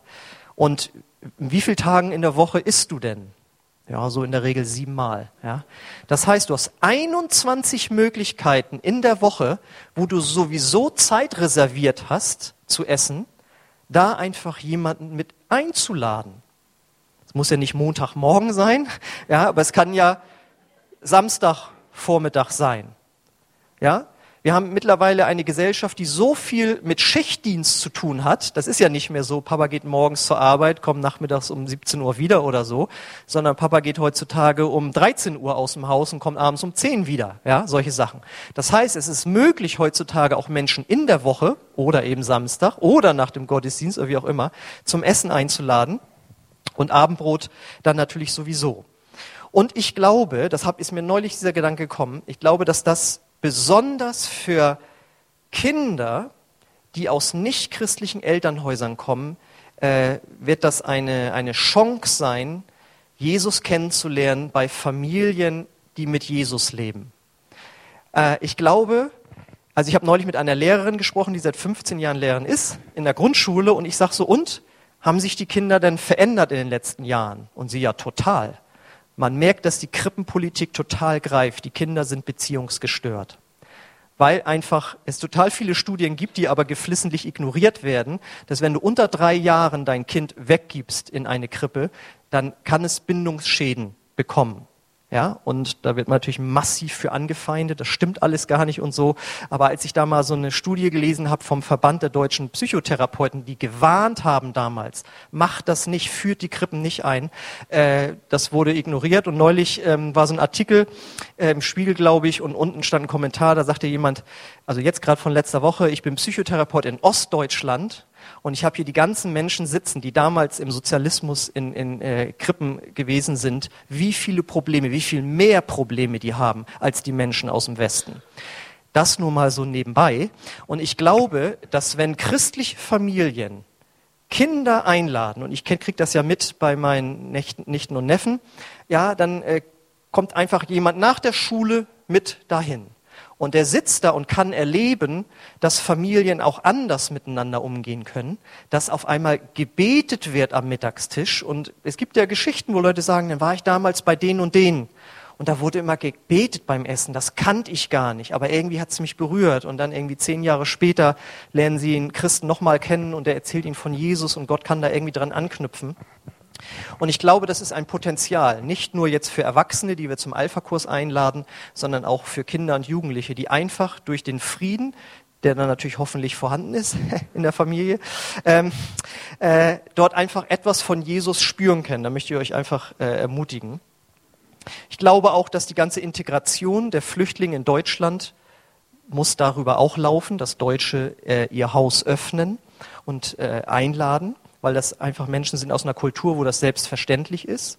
[0.55, 0.91] Und
[1.39, 3.33] wie viele Tagen in der Woche isst du denn?
[3.89, 5.31] Ja, so in der Regel siebenmal.
[5.43, 5.65] Ja.
[6.09, 9.59] Das heißt, du hast 21 Möglichkeiten in der Woche,
[9.95, 13.27] wo du sowieso Zeit reserviert hast zu essen,
[13.89, 16.43] da einfach jemanden mit einzuladen.
[17.37, 18.89] Muss ja nicht Montagmorgen sein,
[19.29, 20.23] ja, aber es kann ja
[21.03, 22.89] Samstagvormittag sein.
[23.79, 24.07] Ja,
[24.41, 28.57] wir haben mittlerweile eine Gesellschaft, die so viel mit Schichtdienst zu tun hat.
[28.57, 32.01] Das ist ja nicht mehr so, Papa geht morgens zur Arbeit, kommt nachmittags um 17
[32.01, 32.89] Uhr wieder oder so,
[33.27, 37.07] sondern Papa geht heutzutage um 13 Uhr aus dem Haus und kommt abends um 10
[37.07, 37.41] wieder.
[37.45, 38.23] Ja, solche Sachen.
[38.55, 43.13] Das heißt, es ist möglich heutzutage auch Menschen in der Woche oder eben Samstag oder
[43.13, 44.53] nach dem Gottesdienst oder wie auch immer
[44.87, 46.01] zum Essen einzuladen
[46.79, 47.51] und Abendbrot
[47.83, 48.85] dann natürlich sowieso.
[49.53, 54.27] Und ich glaube, das ist mir neulich dieser Gedanke gekommen, ich glaube, dass das besonders
[54.27, 54.79] für
[55.53, 56.31] Kinder,
[56.95, 59.37] die aus nichtchristlichen Elternhäusern kommen,
[59.77, 62.63] äh, wird das eine, eine Chance sein,
[63.19, 67.13] Jesus kennenzulernen bei Familien, die mit Jesus leben.
[68.15, 69.11] Äh, ich glaube,
[69.75, 73.05] also ich habe neulich mit einer Lehrerin gesprochen, die seit 15 Jahren Lehrerin ist, in
[73.05, 74.63] der Grundschule, und ich sage so, und,
[75.07, 77.49] haben sich die Kinder denn verändert in den letzten Jahren?
[77.55, 78.59] Und sie ja total.
[79.15, 81.65] Man merkt, dass die Krippenpolitik total greift.
[81.65, 83.39] Die Kinder sind beziehungsgestört.
[84.19, 88.81] Weil einfach es total viele Studien gibt, die aber geflissentlich ignoriert werden, dass wenn du
[88.81, 91.91] unter drei Jahren dein Kind weggibst in eine Krippe,
[92.31, 94.67] dann kann es Bindungsschäden bekommen.
[95.09, 98.93] Ja, und da wird man natürlich massiv für angefeindet, das stimmt alles gar nicht und
[98.93, 99.15] so.
[99.51, 103.45] Aber als ich da mal so eine Studie gelesen habe vom Verband der deutschen Psychotherapeuten,
[103.45, 107.31] die gewarnt haben damals, macht das nicht, führt die Krippen nicht ein,
[107.69, 109.29] äh, das wurde ignoriert.
[109.29, 110.89] Und neulich ähm, war so ein Artikel
[111.37, 114.25] äh, im Spiegel, glaube ich, und unten stand ein Kommentar, da sagte jemand,
[114.67, 118.07] also jetzt gerade von letzter Woche, ich bin Psychotherapeut in Ostdeutschland
[118.43, 122.33] und ich habe hier die ganzen Menschen sitzen, die damals im Sozialismus in, in äh,
[122.33, 127.49] Krippen gewesen sind, wie viele Probleme, wie viel mehr Probleme die haben als die Menschen
[127.49, 128.23] aus dem Westen.
[128.93, 130.31] Das nur mal so nebenbei.
[130.67, 133.65] Und ich glaube, dass wenn christliche Familien
[134.31, 138.41] Kinder einladen, und ich kriege das ja mit bei meinen Nichten und Neffen,
[138.89, 139.61] ja, dann äh,
[140.11, 142.87] kommt einfach jemand nach der Schule mit dahin.
[143.39, 145.27] Und er sitzt da und kann erleben,
[145.61, 148.39] dass Familien auch anders miteinander umgehen können,
[148.71, 151.43] dass auf einmal gebetet wird am Mittagstisch.
[151.43, 154.55] Und es gibt ja Geschichten, wo Leute sagen, dann war ich damals bei denen und
[154.55, 154.89] denen.
[155.39, 157.13] Und da wurde immer gebetet beim Essen.
[157.13, 159.67] Das kannte ich gar nicht, aber irgendwie hat es mich berührt.
[159.67, 161.15] Und dann irgendwie zehn Jahre später
[161.53, 164.81] lernen sie einen Christen nochmal kennen und er erzählt ihnen von Jesus und Gott kann
[164.81, 165.95] da irgendwie dran anknüpfen.
[166.99, 170.33] Und ich glaube, das ist ein Potenzial, nicht nur jetzt für Erwachsene, die wir zum
[170.33, 174.95] Alpha-Kurs einladen, sondern auch für Kinder und Jugendliche, die einfach durch den Frieden,
[175.43, 176.97] der dann natürlich hoffentlich vorhanden ist
[177.35, 177.99] in der Familie,
[178.45, 178.73] ähm,
[179.39, 182.05] äh, dort einfach etwas von Jesus spüren können.
[182.05, 183.81] Da möchte ich euch einfach äh, ermutigen.
[184.91, 188.35] Ich glaube auch, dass die ganze Integration der Flüchtlinge in Deutschland
[189.09, 192.59] muss darüber auch laufen, dass Deutsche äh, ihr Haus öffnen
[193.05, 194.35] und äh, einladen
[194.67, 197.79] weil das einfach Menschen sind aus einer Kultur, wo das selbstverständlich ist.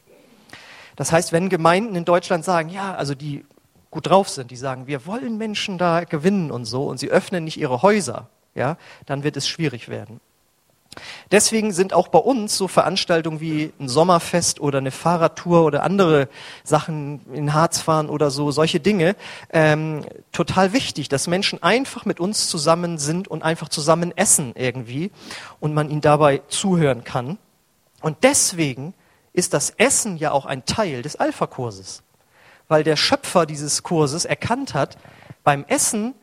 [0.96, 3.44] Das heißt, wenn Gemeinden in Deutschland sagen, ja, also die
[3.92, 7.44] gut drauf sind, die sagen, wir wollen Menschen da gewinnen und so, und sie öffnen
[7.44, 10.22] nicht ihre Häuser, ja, dann wird es schwierig werden.
[11.32, 16.30] Deswegen sind auch bei uns so Veranstaltungen wie ein Sommerfest oder eine Fahrradtour oder andere
[16.64, 19.16] Sachen in Harz fahren oder so, solche Dinge,
[19.52, 25.12] ähm, total wichtig, dass Menschen einfach mit uns zusammen sind und einfach zusammen essen irgendwie
[25.60, 27.38] und man ihnen dabei zuhören kann.
[28.02, 28.94] Und deswegen
[29.34, 32.04] ist das Essen ja auch ein Teil des Alpha-Kurses,
[32.68, 34.98] weil der Schöpfer dieses Kurses erkannt hat,
[35.44, 36.16] beim Essen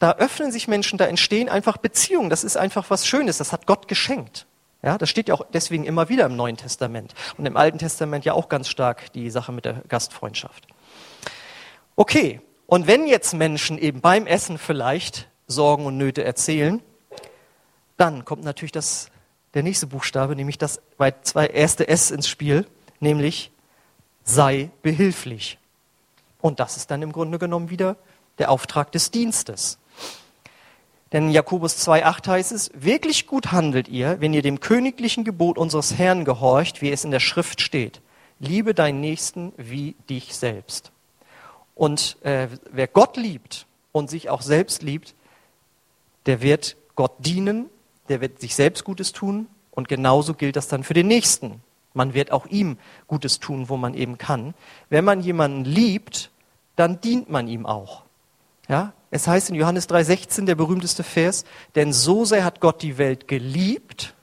[0.00, 2.30] da öffnen sich Menschen, da entstehen einfach Beziehungen.
[2.30, 3.38] Das ist einfach was Schönes.
[3.38, 4.46] Das hat Gott geschenkt.
[4.82, 8.24] Ja, das steht ja auch deswegen immer wieder im Neuen Testament und im Alten Testament
[8.24, 10.66] ja auch ganz stark die Sache mit der Gastfreundschaft.
[11.96, 16.80] Okay, und wenn jetzt Menschen eben beim Essen vielleicht Sorgen und Nöte erzählen,
[17.98, 19.10] dann kommt natürlich das,
[19.52, 20.80] der nächste Buchstabe, nämlich das
[21.22, 22.66] zwei erste S ins Spiel,
[23.00, 23.52] nämlich
[24.24, 25.58] sei behilflich.
[26.40, 27.96] Und das ist dann im Grunde genommen wieder
[28.38, 29.79] der Auftrag des Dienstes.
[31.12, 35.58] Denn in Jakobus 2,8 heißt es, wirklich gut handelt ihr, wenn ihr dem königlichen Gebot
[35.58, 38.00] unseres Herrn gehorcht, wie es in der Schrift steht.
[38.38, 40.92] Liebe deinen Nächsten wie dich selbst.
[41.74, 45.14] Und äh, wer Gott liebt und sich auch selbst liebt,
[46.26, 47.66] der wird Gott dienen,
[48.08, 51.62] der wird sich selbst Gutes tun und genauso gilt das dann für den Nächsten.
[51.92, 54.54] Man wird auch ihm Gutes tun, wo man eben kann.
[54.90, 56.30] Wenn man jemanden liebt,
[56.76, 58.02] dann dient man ihm auch.
[58.70, 62.98] Ja, es heißt in Johannes 3,16, der berühmteste Vers, denn so sehr hat Gott die
[62.98, 64.14] Welt geliebt,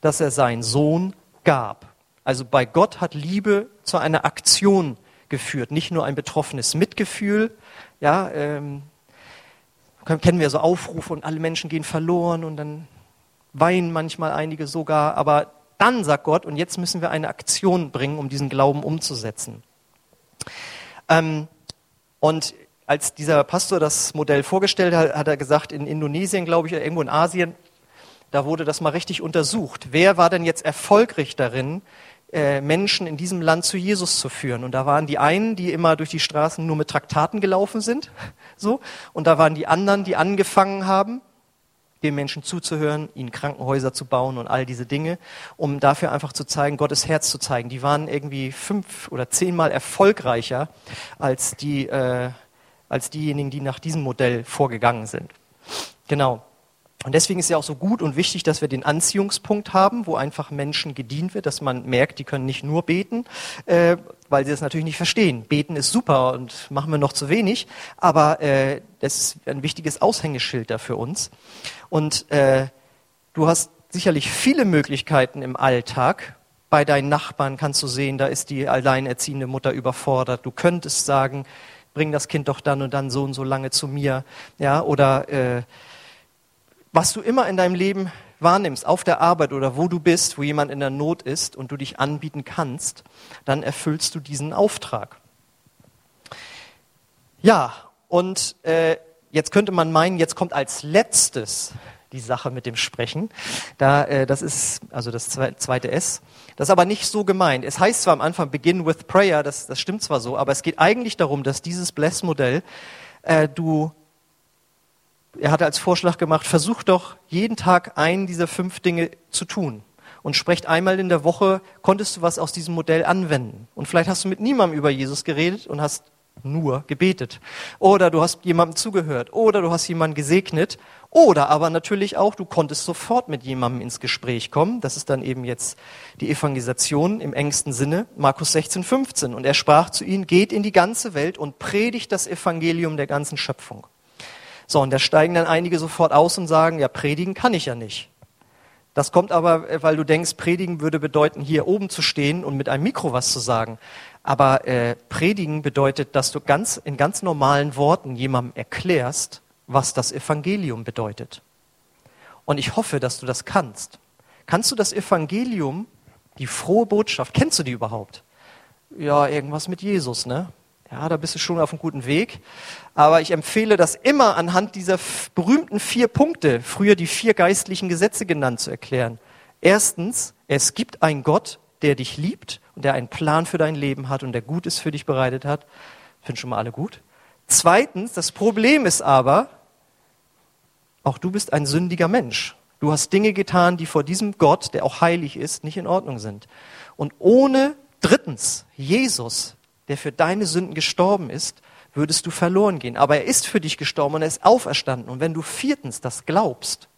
[0.00, 1.92] dass er seinen Sohn gab.
[2.22, 4.96] Also bei Gott hat Liebe zu einer Aktion
[5.28, 7.56] geführt, nicht nur ein betroffenes Mitgefühl.
[7.98, 8.82] Ja, ähm,
[10.04, 12.86] kennen wir so Aufrufe und alle Menschen gehen verloren und dann
[13.52, 15.16] weinen manchmal einige sogar.
[15.16, 19.64] Aber dann sagt Gott, und jetzt müssen wir eine Aktion bringen, um diesen Glauben umzusetzen.
[21.08, 21.48] Ähm,
[22.20, 22.54] und
[22.92, 27.00] als dieser Pastor das Modell vorgestellt hat, hat er gesagt, in Indonesien, glaube ich, irgendwo
[27.00, 27.54] in Asien,
[28.30, 29.88] da wurde das mal richtig untersucht.
[29.92, 31.80] Wer war denn jetzt erfolgreich darin,
[32.34, 34.62] äh, Menschen in diesem Land zu Jesus zu führen?
[34.62, 38.10] Und da waren die einen, die immer durch die Straßen nur mit Traktaten gelaufen sind,
[38.58, 38.80] so,
[39.14, 41.22] und da waren die anderen, die angefangen haben,
[42.02, 45.18] den Menschen zuzuhören, ihnen Krankenhäuser zu bauen und all diese Dinge,
[45.56, 47.70] um dafür einfach zu zeigen, Gottes Herz zu zeigen.
[47.70, 50.68] Die waren irgendwie fünf oder zehnmal erfolgreicher
[51.18, 52.32] als die äh,
[52.92, 55.30] als diejenigen, die nach diesem Modell vorgegangen sind.
[56.08, 56.42] Genau.
[57.04, 60.14] Und deswegen ist ja auch so gut und wichtig, dass wir den Anziehungspunkt haben, wo
[60.14, 63.24] einfach Menschen gedient wird, dass man merkt, die können nicht nur beten,
[63.64, 63.96] äh,
[64.28, 65.42] weil sie das natürlich nicht verstehen.
[65.42, 70.02] Beten ist super und machen wir noch zu wenig, aber äh, das ist ein wichtiges
[70.02, 71.30] Aushängeschild da für uns.
[71.88, 72.66] Und äh,
[73.32, 76.36] du hast sicherlich viele Möglichkeiten im Alltag.
[76.70, 80.46] Bei deinen Nachbarn kannst du sehen, da ist die alleinerziehende Mutter überfordert.
[80.46, 81.46] Du könntest sagen,
[81.94, 84.24] bring das Kind doch dann und dann so und so lange zu mir.
[84.58, 85.62] Ja, oder äh,
[86.92, 90.42] was du immer in deinem Leben wahrnimmst, auf der Arbeit oder wo du bist, wo
[90.42, 93.04] jemand in der Not ist und du dich anbieten kannst,
[93.44, 95.16] dann erfüllst du diesen Auftrag.
[97.40, 97.72] Ja,
[98.08, 98.96] und äh,
[99.30, 101.72] jetzt könnte man meinen, jetzt kommt als letztes
[102.12, 103.30] die Sache mit dem Sprechen.
[103.78, 106.20] Da, äh, das ist also das zweite S.
[106.56, 107.64] Das ist aber nicht so gemeint.
[107.64, 110.62] Es heißt zwar am Anfang Begin with Prayer, das, das stimmt zwar so, aber es
[110.62, 112.62] geht eigentlich darum, dass dieses Bless-Modell
[113.22, 113.92] äh, du
[115.38, 119.82] er hatte als Vorschlag gemacht, versuch doch jeden Tag einen dieser fünf Dinge zu tun.
[120.22, 123.66] Und sprecht einmal in der Woche, konntest du was aus diesem Modell anwenden.
[123.74, 126.04] Und vielleicht hast du mit niemandem über Jesus geredet und hast
[126.42, 127.40] nur gebetet.
[127.78, 129.32] Oder du hast jemandem zugehört.
[129.32, 130.78] Oder du hast jemanden gesegnet.
[131.10, 134.80] Oder aber natürlich auch, du konntest sofort mit jemandem ins Gespräch kommen.
[134.80, 135.78] Das ist dann eben jetzt
[136.20, 138.06] die Evangelisation im engsten Sinne.
[138.16, 139.34] Markus 16, 15.
[139.34, 143.06] Und er sprach zu ihnen, geht in die ganze Welt und predigt das Evangelium der
[143.06, 143.86] ganzen Schöpfung.
[144.66, 147.74] So, und da steigen dann einige sofort aus und sagen, ja, predigen kann ich ja
[147.74, 148.08] nicht.
[148.94, 152.68] Das kommt aber, weil du denkst, predigen würde bedeuten, hier oben zu stehen und mit
[152.68, 153.78] einem Mikro was zu sagen.
[154.22, 160.12] Aber äh, predigen bedeutet, dass du ganz in ganz normalen Worten jemandem erklärst, was das
[160.12, 161.42] Evangelium bedeutet.
[162.44, 163.98] Und ich hoffe, dass du das kannst.
[164.46, 165.86] Kannst du das Evangelium,
[166.38, 168.22] die frohe Botschaft, kennst du die überhaupt?
[168.96, 170.48] Ja, irgendwas mit Jesus, ne?
[170.90, 172.40] Ja, da bist du schon auf einem guten Weg.
[172.94, 174.98] Aber ich empfehle das immer anhand dieser
[175.34, 179.18] berühmten vier Punkte, früher die vier geistlichen Gesetze genannt, zu erklären.
[179.62, 184.08] Erstens, es gibt einen Gott, der dich liebt und der einen Plan für dein Leben
[184.08, 185.66] hat und der Gutes für dich bereitet hat.
[186.22, 187.00] Finden schon mal alle gut.
[187.46, 189.48] Zweitens, das Problem ist aber,
[191.02, 192.56] auch du bist ein sündiger Mensch.
[192.80, 196.18] Du hast Dinge getan, die vor diesem Gott, der auch heilig ist, nicht in Ordnung
[196.18, 196.48] sind.
[196.96, 199.56] Und ohne drittens Jesus,
[199.88, 201.62] der für deine Sünden gestorben ist,
[201.94, 202.96] würdest du verloren gehen.
[202.96, 205.10] Aber er ist für dich gestorben und er ist auferstanden.
[205.10, 206.88] Und wenn du viertens das glaubst,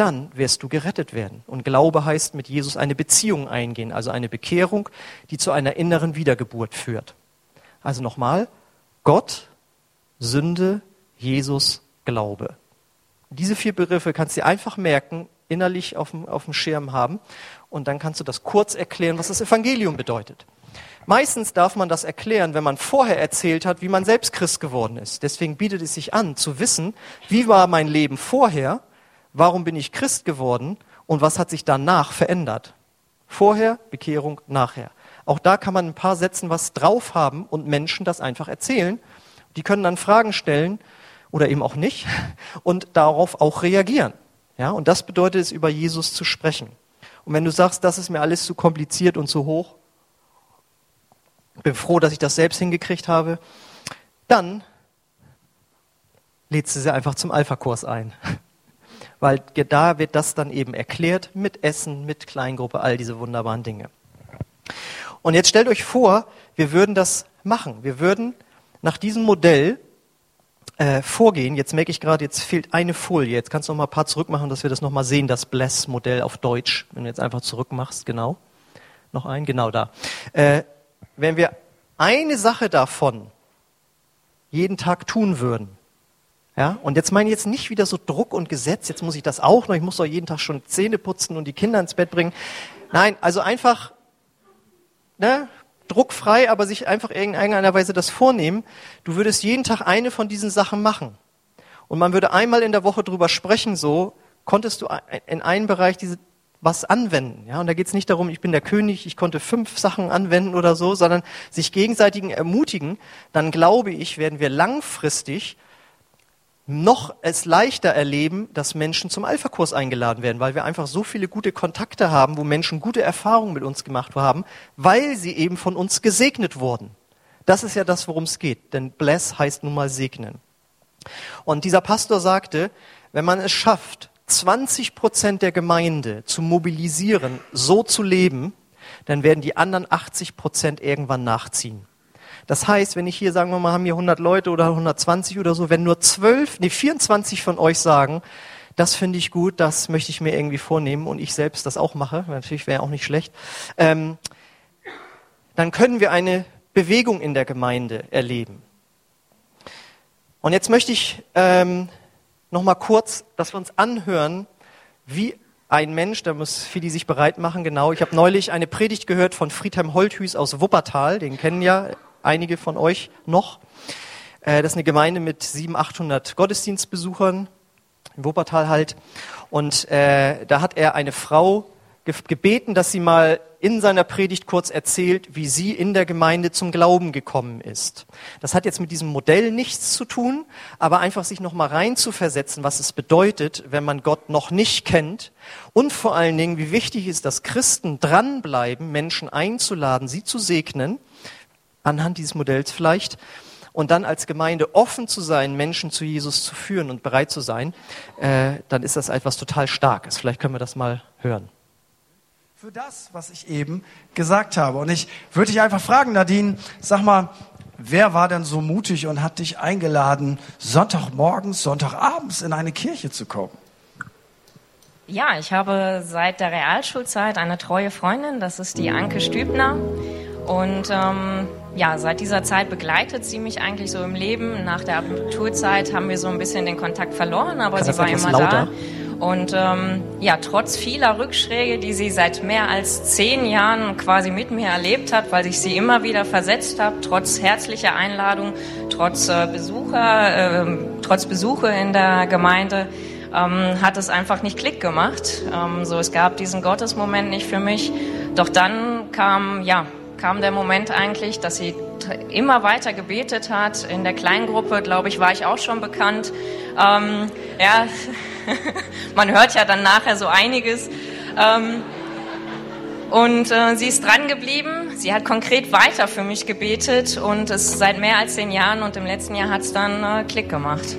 [0.00, 1.44] dann wirst du gerettet werden.
[1.46, 4.88] Und Glaube heißt mit Jesus eine Beziehung eingehen, also eine Bekehrung,
[5.30, 7.14] die zu einer inneren Wiedergeburt führt.
[7.82, 8.48] Also nochmal,
[9.04, 9.48] Gott,
[10.18, 10.80] Sünde,
[11.18, 12.56] Jesus, Glaube.
[13.28, 17.20] Diese vier Begriffe kannst du dir einfach merken, innerlich auf dem, auf dem Schirm haben
[17.68, 20.46] und dann kannst du das kurz erklären, was das Evangelium bedeutet.
[21.04, 24.96] Meistens darf man das erklären, wenn man vorher erzählt hat, wie man selbst Christ geworden
[24.96, 25.22] ist.
[25.22, 26.94] Deswegen bietet es sich an, zu wissen,
[27.28, 28.82] wie war mein Leben vorher,
[29.32, 32.74] warum bin ich Christ geworden und was hat sich danach verändert.
[33.26, 34.90] Vorher, Bekehrung, nachher.
[35.24, 38.98] Auch da kann man ein paar Sätzen was drauf haben und Menschen das einfach erzählen.
[39.56, 40.80] Die können dann Fragen stellen
[41.30, 42.06] oder eben auch nicht
[42.62, 44.12] und darauf auch reagieren.
[44.58, 46.70] Ja, und das bedeutet es, über Jesus zu sprechen.
[47.24, 49.76] Und wenn du sagst, das ist mir alles zu kompliziert und zu hoch,
[51.62, 53.38] bin froh, dass ich das selbst hingekriegt habe,
[54.28, 54.62] dann
[56.48, 58.12] lädst du sie einfach zum Alpha-Kurs ein.
[59.20, 63.90] Weil da wird das dann eben erklärt mit Essen, mit Kleingruppe, all diese wunderbaren Dinge.
[65.22, 67.78] Und jetzt stellt euch vor, wir würden das machen.
[67.82, 68.34] Wir würden
[68.82, 69.78] nach diesem Modell
[70.78, 71.56] äh, vorgehen.
[71.56, 73.32] Jetzt merke ich gerade, jetzt fehlt eine Folie.
[73.32, 75.44] Jetzt kannst du noch mal ein paar zurückmachen, dass wir das noch mal sehen, das
[75.44, 76.86] Bless-Modell auf Deutsch.
[76.92, 78.38] Wenn du jetzt einfach zurückmachst, genau.
[79.12, 79.90] Noch ein, genau da.
[80.32, 80.62] Äh,
[81.16, 81.50] wenn wir
[81.98, 83.30] eine Sache davon
[84.50, 85.76] jeden Tag tun würden,
[86.60, 89.22] ja, und jetzt meine ich jetzt nicht wieder so Druck und Gesetz, jetzt muss ich
[89.22, 91.94] das auch noch, ich muss doch jeden Tag schon Zähne putzen und die Kinder ins
[91.94, 92.34] Bett bringen.
[92.92, 93.94] Nein, also einfach,
[95.16, 95.48] ne,
[95.88, 98.62] druckfrei, aber sich einfach in irgendeiner Weise das vornehmen.
[99.04, 101.16] Du würdest jeden Tag eine von diesen Sachen machen.
[101.88, 104.12] Und man würde einmal in der Woche drüber sprechen, so,
[104.44, 104.88] konntest du
[105.28, 106.18] in einem Bereich diese,
[106.60, 107.46] was anwenden.
[107.48, 110.10] Ja, und da geht es nicht darum, ich bin der König, ich konnte fünf Sachen
[110.10, 112.98] anwenden oder so, sondern sich gegenseitigen ermutigen,
[113.32, 115.56] dann glaube ich, werden wir langfristig
[116.70, 121.28] noch es leichter erleben, dass Menschen zum Alpha-Kurs eingeladen werden, weil wir einfach so viele
[121.28, 124.44] gute Kontakte haben, wo Menschen gute Erfahrungen mit uns gemacht haben,
[124.76, 126.90] weil sie eben von uns gesegnet wurden.
[127.44, 130.36] Das ist ja das, worum es geht, denn bless heißt nun mal segnen.
[131.44, 132.70] Und dieser Pastor sagte,
[133.12, 138.52] wenn man es schafft, 20 Prozent der Gemeinde zu mobilisieren, so zu leben,
[139.06, 141.86] dann werden die anderen 80 Prozent irgendwann nachziehen.
[142.50, 145.54] Das heißt, wenn ich hier, sagen wir mal, haben hier 100 Leute oder 120 oder
[145.54, 148.22] so, wenn nur 12, nee, 24 von euch sagen,
[148.74, 151.94] das finde ich gut, das möchte ich mir irgendwie vornehmen und ich selbst das auch
[151.94, 153.32] mache, natürlich wäre auch nicht schlecht,
[153.76, 154.18] ähm,
[155.54, 158.60] dann können wir eine Bewegung in der Gemeinde erleben.
[160.40, 161.88] Und jetzt möchte ich ähm,
[162.50, 164.48] noch kurz, dass wir uns anhören,
[165.06, 165.36] wie
[165.68, 167.92] ein Mensch, da muss Fili sich bereit machen, genau.
[167.92, 171.90] Ich habe neulich eine Predigt gehört von Friedhelm Holthüß aus Wuppertal, den kennen ja
[172.22, 173.60] einige von euch noch.
[174.40, 177.48] Äh, das ist eine Gemeinde mit 700, 800 Gottesdienstbesuchern,
[178.16, 178.96] in Wuppertal halt.
[179.50, 181.70] Und äh, da hat er eine Frau
[182.04, 186.72] gebeten, dass sie mal in seiner Predigt kurz erzählt, wie sie in der Gemeinde zum
[186.72, 188.06] Glauben gekommen ist.
[188.40, 190.46] Das hat jetzt mit diesem Modell nichts zu tun,
[190.78, 194.50] aber einfach sich noch mal rein zu versetzen, was es bedeutet, wenn man Gott noch
[194.50, 195.30] nicht kennt
[195.74, 200.98] und vor allen Dingen, wie wichtig ist, dass Christen dranbleiben, Menschen einzuladen, sie zu segnen
[201.82, 203.18] anhand dieses Modells vielleicht.
[203.72, 207.40] Und dann als Gemeinde offen zu sein, Menschen zu Jesus zu führen und bereit zu
[207.40, 207.72] sein,
[208.20, 210.18] äh, dann ist das etwas total Starkes.
[210.18, 211.48] Vielleicht können wir das mal hören.
[212.56, 214.78] Für das, was ich eben gesagt habe.
[214.78, 217.30] Und ich würde dich einfach fragen, Nadine, sag mal,
[217.78, 223.24] wer war denn so mutig und hat dich eingeladen, Sonntagmorgens, Sonntagabends in eine Kirche zu
[223.24, 223.56] kommen?
[225.06, 229.76] Ja, ich habe seit der Realschulzeit eine treue Freundin, das ist die Anke Stübner.
[230.46, 234.64] Und ähm, ja, seit dieser Zeit begleitet sie mich eigentlich so im Leben.
[234.64, 238.08] Nach der Abiturtzeit haben wir so ein bisschen den Kontakt verloren, aber Kann sie war
[238.08, 238.48] immer lauter?
[238.48, 238.68] da.
[239.20, 244.50] Und ähm, ja, trotz vieler Rückschläge, die sie seit mehr als zehn Jahren quasi mit
[244.50, 248.54] mir erlebt hat, weil ich sie immer wieder versetzt habe, trotz herzlicher Einladung,
[248.88, 252.86] trotz äh, Besucher, äh, trotz Besuche in der Gemeinde,
[253.34, 255.42] ähm, hat es einfach nicht Klick gemacht.
[255.54, 257.92] Ähm, so, es gab diesen Gottesmoment nicht für mich.
[258.34, 259.84] Doch dann kam, ja,
[260.20, 261.74] kam der Moment eigentlich, dass sie
[262.28, 263.84] immer weiter gebetet hat.
[263.84, 266.32] In der Kleingruppe, glaube ich, war ich auch schon bekannt.
[266.78, 267.86] Ähm, ja,
[269.14, 270.90] man hört ja dann nachher so einiges.
[271.38, 271.82] Ähm,
[273.10, 274.92] und äh, sie ist dran geblieben.
[274.96, 278.96] Sie hat konkret weiter für mich gebetet und es seit mehr als zehn Jahren und
[278.96, 280.96] im letzten Jahr hat es dann äh, Klick gemacht.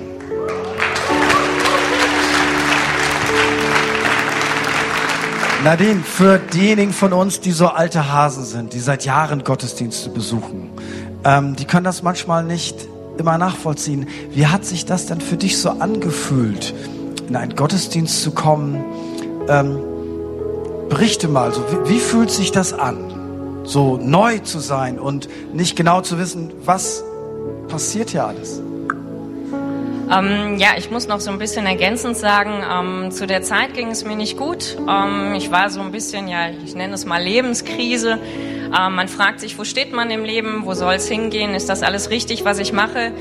[5.64, 10.70] Nadine, für diejenigen von uns, die so alte Hasen sind, die seit Jahren Gottesdienste besuchen,
[11.22, 14.08] ähm, die können das manchmal nicht immer nachvollziehen.
[14.32, 16.74] Wie hat sich das denn für dich so angefühlt,
[17.28, 18.82] in einen Gottesdienst zu kommen?
[19.48, 19.78] Ähm,
[20.88, 25.76] berichte mal, so, wie, wie fühlt sich das an, so neu zu sein und nicht
[25.76, 27.04] genau zu wissen, was
[27.68, 28.60] passiert hier alles?
[30.12, 33.88] Ähm, ja, ich muss noch so ein bisschen ergänzend sagen, ähm, zu der Zeit ging
[33.88, 34.76] es mir nicht gut.
[34.88, 38.18] Ähm, ich war so ein bisschen, ja, ich nenne es mal Lebenskrise.
[38.76, 41.82] Ähm, man fragt sich, wo steht man im Leben, wo soll es hingehen, ist das
[41.82, 43.12] alles richtig, was ich mache?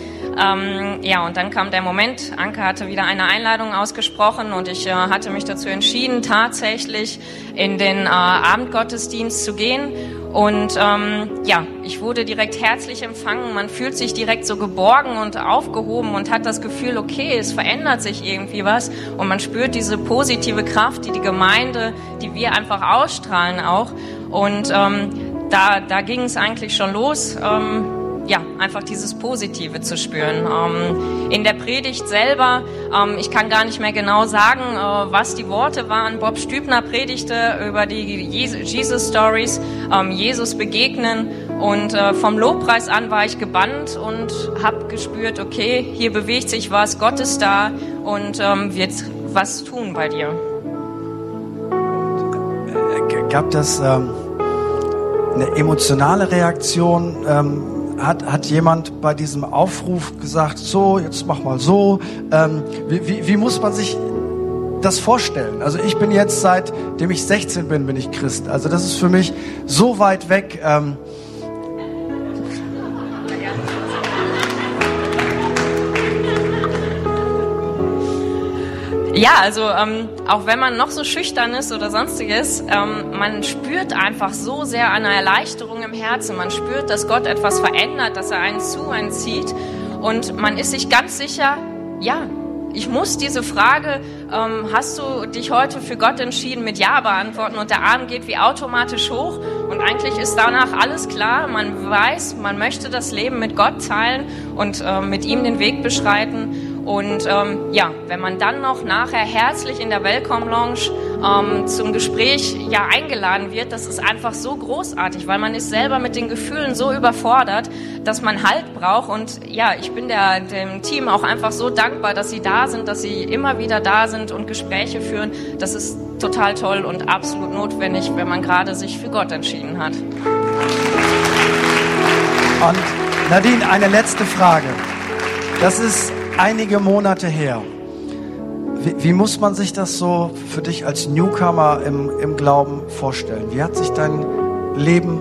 [0.41, 4.88] Ähm, ja, und dann kam der Moment, Anke hatte wieder eine Einladung ausgesprochen und ich
[4.88, 7.20] äh, hatte mich dazu entschieden, tatsächlich
[7.56, 9.93] in den äh, Abendgottesdienst zu gehen
[10.34, 13.54] und ähm, ja, ich wurde direkt herzlich empfangen.
[13.54, 18.02] Man fühlt sich direkt so geborgen und aufgehoben und hat das Gefühl, okay, es verändert
[18.02, 18.91] sich irgendwie was.
[19.18, 23.91] Und man spürt diese positive Kraft, die die Gemeinde, die wir einfach ausstrahlen auch.
[24.30, 27.36] Und ähm, da, da ging es eigentlich schon los.
[27.36, 30.45] Ähm, ja, einfach dieses Positive zu spüren.
[30.45, 32.64] Ähm, in der Predigt selber,
[32.95, 36.20] ähm, ich kann gar nicht mehr genau sagen, äh, was die Worte waren.
[36.20, 39.60] Bob Stübner predigte über die Jesus Stories,
[39.91, 41.30] ähm, Jesus begegnen
[41.60, 44.32] und äh, vom Lobpreis an war ich gebannt und
[44.64, 47.72] habe gespürt, okay, hier bewegt sich was, Gott ist da
[48.04, 48.93] und ähm, wird
[49.34, 50.30] was tun bei dir.
[52.70, 54.10] Äh, gab das ähm,
[55.34, 57.25] eine emotionale Reaktion?
[57.27, 61.99] Ähm, hat, hat jemand bei diesem Aufruf gesagt, so, jetzt mach mal so.
[62.32, 63.97] Ähm, wie, wie, wie muss man sich
[64.82, 65.61] das vorstellen?
[65.61, 68.47] Also ich bin jetzt, seitdem ich 16 bin, bin ich Christ.
[68.47, 69.34] Also das ist für mich
[69.65, 70.59] so weit weg.
[70.63, 70.97] Ähm,
[79.22, 83.93] Ja, also ähm, auch wenn man noch so schüchtern ist oder sonstiges, ähm, man spürt
[83.93, 86.36] einfach so sehr eine Erleichterung im Herzen.
[86.38, 89.53] Man spürt, dass Gott etwas verändert, dass er einen zu einen zieht.
[90.01, 91.59] Und man ist sich ganz sicher,
[91.99, 92.28] ja,
[92.74, 94.01] ich muss diese Frage,
[94.34, 98.28] ähm, hast du dich heute für Gott entschieden, mit Ja beantworten und der Arm geht
[98.28, 99.38] wie automatisch hoch
[99.69, 101.47] und eigentlich ist danach alles klar.
[101.47, 105.84] Man weiß, man möchte das Leben mit Gott teilen und äh, mit ihm den Weg
[105.84, 106.70] beschreiten.
[106.86, 110.79] Und ähm, ja, wenn man dann noch nachher herzlich in der Welcome Lounge
[111.23, 115.99] ähm, zum Gespräch ja eingeladen wird, das ist einfach so großartig, weil man ist selber
[115.99, 117.69] mit den Gefühlen so überfordert,
[118.03, 119.09] dass man Halt braucht.
[119.09, 122.88] Und ja, ich bin der, dem Team auch einfach so dankbar, dass sie da sind,
[122.88, 125.32] dass sie immer wieder da sind und Gespräche führen.
[125.59, 129.93] Das ist total toll und absolut notwendig, wenn man gerade sich für Gott entschieden hat.
[132.61, 132.79] Und
[133.29, 134.67] Nadine, eine letzte Frage.
[135.59, 137.61] Das ist einige Monate her.
[138.84, 143.45] Wie, wie, muss man sich das so für dich als Newcomer im, im Glauben vorstellen?
[143.51, 144.25] Wie hat sich dein
[144.75, 145.19] Leben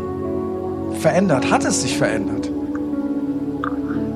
[1.01, 1.51] verändert?
[1.51, 2.51] Hat es sich verändert?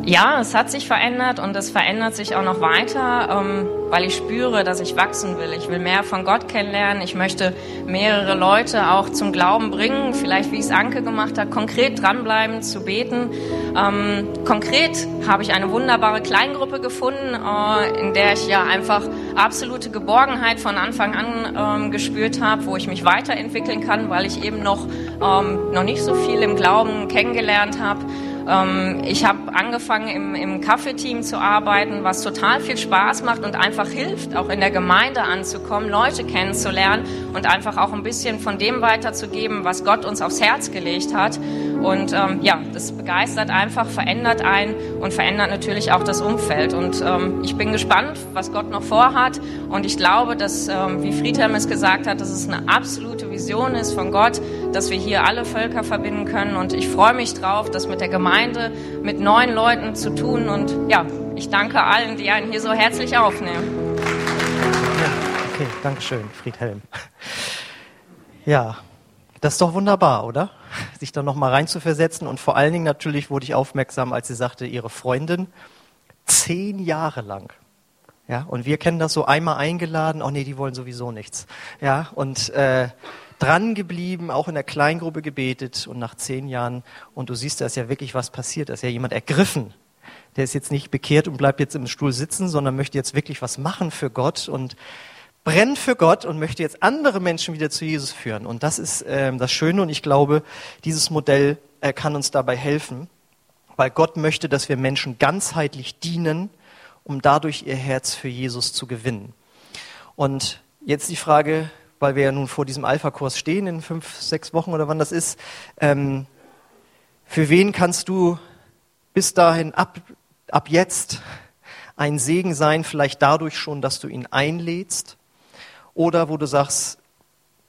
[0.06, 4.14] Ja, es hat sich verändert und es verändert sich auch noch weiter, ähm, weil ich
[4.14, 5.54] spüre, dass ich wachsen will.
[5.56, 7.02] Ich will mehr von Gott kennenlernen.
[7.02, 7.54] Ich möchte
[7.86, 10.12] mehrere Leute auch zum Glauben bringen.
[10.12, 13.30] Vielleicht, wie es Anke gemacht hat, konkret dranbleiben, zu beten.
[13.74, 19.04] Ähm, konkret habe ich eine wunderbare Kleingruppe gefunden, äh, in der ich ja einfach
[19.36, 24.44] absolute Geborgenheit von Anfang an ähm, gespürt habe, wo ich mich weiterentwickeln kann, weil ich
[24.44, 24.86] eben noch,
[25.18, 28.04] noch nicht so viel im Glauben kennengelernt habe.
[28.48, 33.56] Ähm, ich habe angefangen im, im Kaffeeteam zu arbeiten, was total viel Spaß macht und
[33.56, 38.58] einfach hilft, auch in der Gemeinde anzukommen, Leute kennenzulernen und einfach auch ein bisschen von
[38.58, 41.38] dem weiterzugeben, was Gott uns aufs Herz gelegt hat.
[41.82, 46.72] Und ähm, ja, das begeistert einfach, verändert ein und verändert natürlich auch das Umfeld.
[46.72, 49.40] Und ähm, ich bin gespannt, was Gott noch vorhat.
[49.68, 53.92] Und ich glaube, dass, wie Friedhelm es gesagt hat, dass es eine absolute Vision ist
[53.92, 54.40] von Gott,
[54.74, 56.56] dass wir hier alle Völker verbinden können.
[56.56, 58.72] Und ich freue mich drauf, das mit der Gemeinde,
[59.02, 60.48] mit neuen Leuten zu tun.
[60.48, 61.06] Und ja,
[61.36, 63.96] ich danke allen, die einen hier so herzlich aufnehmen.
[65.52, 66.82] Okay, Dankeschön, Friedhelm.
[68.44, 68.78] Ja,
[69.40, 70.50] das ist doch wunderbar, oder?
[70.98, 72.26] Sich da nochmal reinzuversetzen.
[72.26, 75.46] Und vor allen Dingen natürlich wurde ich aufmerksam, als sie sagte, ihre Freundin,
[76.26, 77.52] zehn Jahre lang.
[78.26, 81.46] Ja, und wir kennen das so einmal eingeladen, oh nee, die wollen sowieso nichts.
[81.80, 82.88] Ja, und äh,
[83.44, 86.82] dran geblieben, auch in der Kleingruppe gebetet und nach zehn Jahren,
[87.14, 89.74] und du siehst, da ist ja wirklich was passiert, da ist ja jemand ergriffen.
[90.36, 93.42] Der ist jetzt nicht bekehrt und bleibt jetzt im Stuhl sitzen, sondern möchte jetzt wirklich
[93.42, 94.76] was machen für Gott und
[95.44, 98.46] brennt für Gott und möchte jetzt andere Menschen wieder zu Jesus führen.
[98.46, 100.42] Und das ist äh, das Schöne und ich glaube,
[100.84, 103.08] dieses Modell äh, kann uns dabei helfen,
[103.76, 106.48] weil Gott möchte, dass wir Menschen ganzheitlich dienen,
[107.04, 109.34] um dadurch ihr Herz für Jesus zu gewinnen.
[110.16, 111.70] Und jetzt die Frage,
[112.04, 115.10] weil wir ja nun vor diesem Alpha-Kurs stehen, in fünf, sechs Wochen oder wann das
[115.10, 115.38] ist,
[115.80, 116.26] ähm,
[117.24, 118.38] für wen kannst du
[119.14, 120.02] bis dahin ab,
[120.50, 121.22] ab jetzt
[121.96, 125.16] ein Segen sein, vielleicht dadurch schon, dass du ihn einlädst?
[125.94, 126.98] Oder wo du sagst,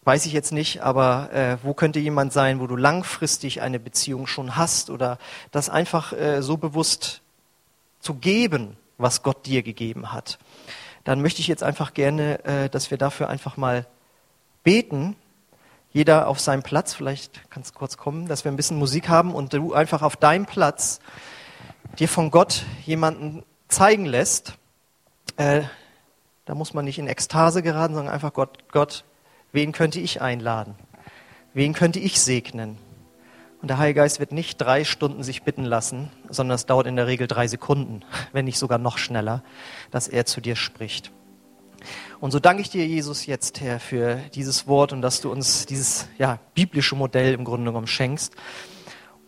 [0.03, 4.27] weiß ich jetzt nicht, aber äh, wo könnte jemand sein, wo du langfristig eine Beziehung
[4.27, 5.17] schon hast oder
[5.51, 7.21] das einfach äh, so bewusst
[8.01, 10.39] zu geben, was Gott dir gegeben hat,
[11.05, 13.87] dann möchte ich jetzt einfach gerne, äh, dass wir dafür einfach mal
[14.65, 15.15] beten.
[15.93, 19.33] Jeder auf seinem Platz, vielleicht kannst du kurz kommen, dass wir ein bisschen Musik haben
[19.33, 20.99] und du einfach auf deinem Platz
[21.99, 24.55] dir von Gott jemanden zeigen lässt.
[25.37, 25.61] Äh,
[26.43, 29.05] da muss man nicht in Ekstase geraten, sondern einfach Gott, Gott,
[29.53, 30.75] wen könnte ich einladen?
[31.53, 32.77] Wen könnte ich segnen?
[33.61, 36.97] Und der Heilige Geist wird nicht drei Stunden sich bitten lassen, sondern es dauert in
[36.97, 38.03] der Regel drei Sekunden,
[38.33, 39.43] wenn nicht sogar noch schneller,
[39.91, 41.11] dass er zu dir spricht.
[42.19, 45.65] Und so danke ich dir, Jesus, jetzt, Herr, für dieses Wort und dass du uns
[45.65, 48.33] dieses ja, biblische Modell im Grunde genommen schenkst.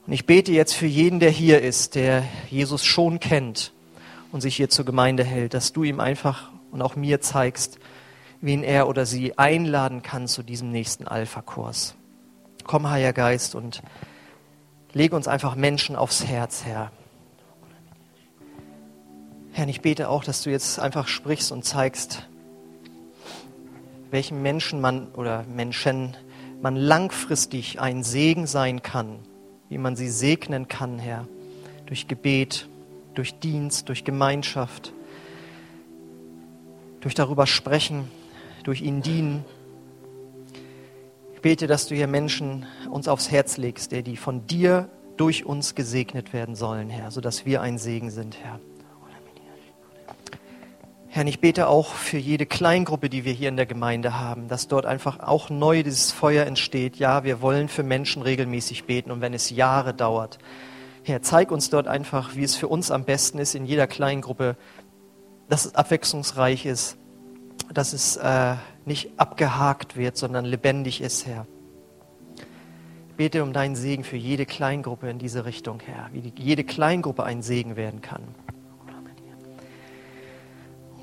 [0.05, 3.73] Und ich bete jetzt für jeden, der hier ist, der Jesus schon kennt
[4.31, 7.79] und sich hier zur Gemeinde hält, dass du ihm einfach und auch mir zeigst,
[8.41, 11.95] wen er oder sie einladen kann zu diesem nächsten Alpha-Kurs.
[12.63, 13.81] Komm, Heiliger Geist, und
[14.97, 16.91] Lege uns einfach Menschen aufs Herz, Herr.
[19.51, 22.27] Herr, ich bete auch, dass du jetzt einfach sprichst und zeigst,
[24.11, 26.15] welchen Menschen man oder Menschen
[26.61, 29.19] man langfristig ein Segen sein kann,
[29.69, 31.27] wie man sie segnen kann, Herr,
[31.85, 32.67] durch Gebet,
[33.13, 34.93] durch Dienst, durch Gemeinschaft,
[37.01, 38.09] durch darüber sprechen,
[38.63, 39.45] durch ihn dienen.
[41.35, 45.45] Ich bete, dass du hier Menschen uns aufs Herz legst, der die von dir durch
[45.45, 48.59] uns gesegnet werden sollen, Herr, sodass wir ein Segen sind, Herr.
[51.17, 54.67] Herr, ich bete auch für jede Kleingruppe, die wir hier in der Gemeinde haben, dass
[54.67, 56.97] dort einfach auch neu dieses Feuer entsteht.
[56.97, 60.37] Ja, wir wollen für Menschen regelmäßig beten und wenn es Jahre dauert.
[61.01, 64.57] Herr, zeig uns dort einfach, wie es für uns am besten ist in jeder Kleingruppe,
[65.49, 66.97] dass es abwechslungsreich ist,
[67.73, 68.53] dass es äh,
[68.85, 71.47] nicht abgehakt wird, sondern lebendig ist, Herr.
[73.09, 76.63] Ich bete um deinen Segen für jede Kleingruppe in diese Richtung, Herr, wie die, jede
[76.63, 78.21] Kleingruppe ein Segen werden kann.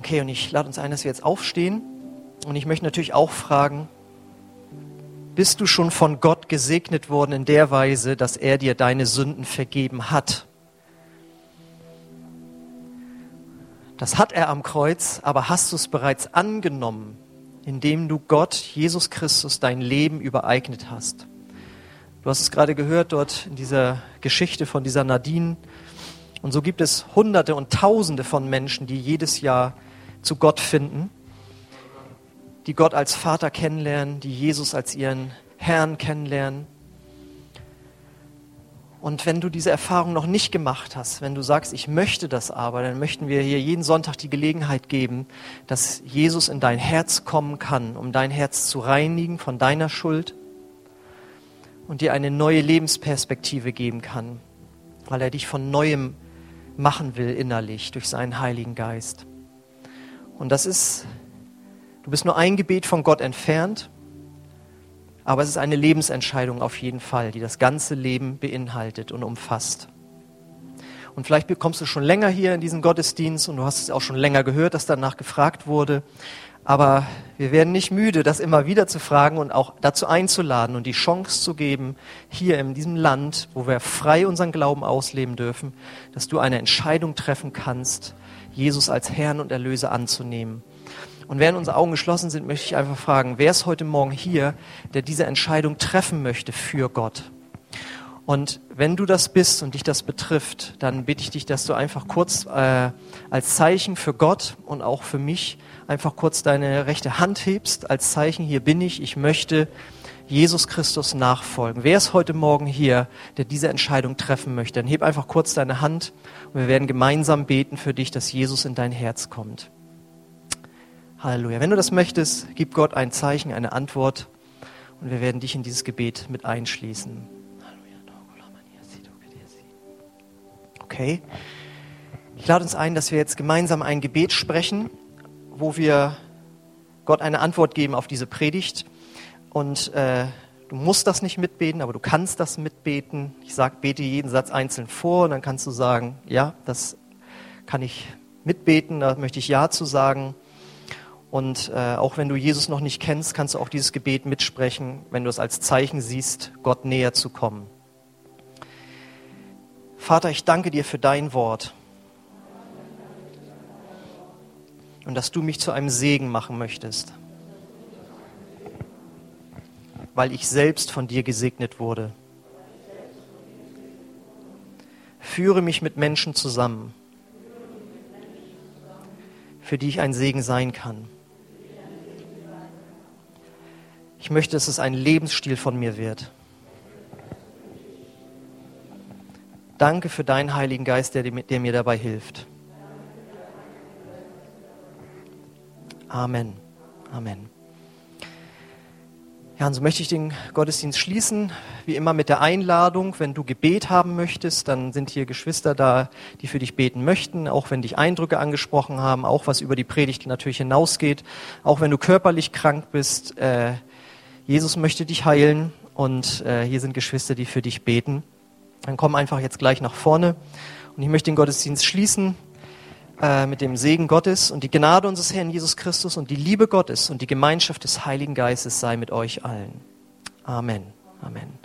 [0.04, 1.80] Okay, und ich lade uns ein, dass wir jetzt aufstehen.
[2.46, 3.88] Und ich möchte natürlich auch fragen,
[5.34, 9.46] bist du schon von Gott gesegnet worden in der Weise, dass er dir deine Sünden
[9.46, 10.46] vergeben hat?
[13.96, 17.16] Das hat er am Kreuz, aber hast du es bereits angenommen,
[17.64, 21.26] indem du Gott, Jesus Christus, dein Leben übereignet hast?
[22.22, 25.56] Du hast es gerade gehört dort in dieser Geschichte von dieser Nadine.
[26.42, 29.72] Und so gibt es Hunderte und Tausende von Menschen, die jedes Jahr
[30.24, 31.10] zu Gott finden,
[32.66, 36.66] die Gott als Vater kennenlernen, die Jesus als ihren Herrn kennenlernen
[39.04, 42.50] und wenn du diese Erfahrung noch nicht gemacht hast, wenn du sagst, ich möchte das
[42.50, 45.26] aber, dann möchten wir hier jeden Sonntag die Gelegenheit geben,
[45.66, 50.34] dass Jesus in dein Herz kommen kann, um dein Herz zu reinigen von deiner Schuld
[51.86, 54.40] und dir eine neue Lebensperspektive geben kann,
[55.04, 56.14] weil er dich von neuem
[56.78, 59.26] machen will innerlich durch seinen Heiligen Geist.
[60.38, 61.06] Und das ist,
[62.02, 63.90] du bist nur ein Gebet von Gott entfernt
[65.24, 69.88] aber es ist eine Lebensentscheidung auf jeden Fall, die das ganze Leben beinhaltet und umfasst.
[71.16, 74.00] Und vielleicht bekommst du schon länger hier in diesen Gottesdienst und du hast es auch
[74.00, 76.02] schon länger gehört, dass danach gefragt wurde.
[76.64, 77.06] Aber
[77.38, 80.92] wir werden nicht müde, das immer wieder zu fragen und auch dazu einzuladen und die
[80.92, 81.94] Chance zu geben,
[82.28, 85.72] hier in diesem Land, wo wir frei unseren Glauben ausleben dürfen,
[86.12, 88.14] dass du eine Entscheidung treffen kannst,
[88.54, 90.62] Jesus als Herrn und Erlöser anzunehmen
[91.26, 94.54] und während unsere Augen geschlossen sind, möchte ich einfach fragen, wer ist heute Morgen hier,
[94.92, 97.30] der diese Entscheidung treffen möchte für Gott?
[98.26, 101.74] Und wenn du das bist und dich das betrifft, dann bitte ich dich, dass du
[101.74, 102.90] einfach kurz äh,
[103.30, 108.12] als Zeichen für Gott und auch für mich einfach kurz deine rechte Hand hebst, als
[108.12, 109.68] Zeichen, hier bin ich, ich möchte
[110.26, 111.84] Jesus Christus nachfolgen.
[111.84, 114.80] Wer ist heute Morgen hier, der diese Entscheidung treffen möchte?
[114.80, 116.12] Dann heb einfach kurz deine Hand
[116.52, 119.70] und wir werden gemeinsam beten für dich, dass Jesus in dein Herz kommt.
[121.18, 121.60] Halleluja.
[121.60, 124.28] Wenn du das möchtest, gib Gott ein Zeichen, eine Antwort
[125.00, 127.28] und wir werden dich in dieses Gebet mit einschließen.
[130.80, 131.22] Okay.
[132.36, 134.90] Ich lade uns ein, dass wir jetzt gemeinsam ein Gebet sprechen,
[135.50, 136.16] wo wir
[137.04, 138.84] Gott eine Antwort geben auf diese Predigt.
[139.54, 140.26] Und äh,
[140.68, 143.36] du musst das nicht mitbeten, aber du kannst das mitbeten.
[143.44, 146.96] Ich sage, bete jeden Satz einzeln vor und dann kannst du sagen, ja, das
[147.64, 148.08] kann ich
[148.42, 150.34] mitbeten, da möchte ich Ja zu sagen.
[151.30, 155.06] Und äh, auch wenn du Jesus noch nicht kennst, kannst du auch dieses Gebet mitsprechen,
[155.12, 157.68] wenn du es als Zeichen siehst, Gott näher zu kommen.
[159.96, 161.74] Vater, ich danke dir für dein Wort.
[165.06, 167.12] Und dass du mich zu einem Segen machen möchtest.
[170.14, 172.12] Weil ich selbst von dir gesegnet wurde.
[175.20, 176.94] Führe mich mit Menschen zusammen,
[179.62, 181.08] für die ich ein Segen sein kann.
[184.20, 186.30] Ich möchte, dass es ein Lebensstil von mir wird.
[189.76, 192.46] Danke für deinen Heiligen Geist, der, der mir dabei hilft.
[196.08, 196.54] Amen.
[197.12, 197.53] Amen.
[199.56, 201.52] Ja, und so möchte ich den Gottesdienst schließen,
[201.86, 206.10] wie immer mit der Einladung, wenn du Gebet haben möchtest, dann sind hier Geschwister da,
[206.40, 209.84] die für dich beten möchten, auch wenn dich Eindrücke angesprochen haben, auch was über die
[209.84, 211.22] Predigt natürlich hinausgeht,
[211.62, 213.38] auch wenn du körperlich krank bist.
[213.38, 213.74] Äh,
[214.44, 218.24] Jesus möchte dich heilen und äh, hier sind Geschwister, die für dich beten.
[218.82, 220.34] Dann komm einfach jetzt gleich nach vorne.
[220.96, 222.34] Und ich möchte den Gottesdienst schließen
[223.20, 226.68] äh, mit dem Segen Gottes und die Gnade unseres Herrn Jesus Christus und die Liebe
[226.68, 229.80] Gottes und die Gemeinschaft des Heiligen Geistes sei mit euch allen.
[230.44, 230.82] Amen.
[231.22, 231.58] Amen.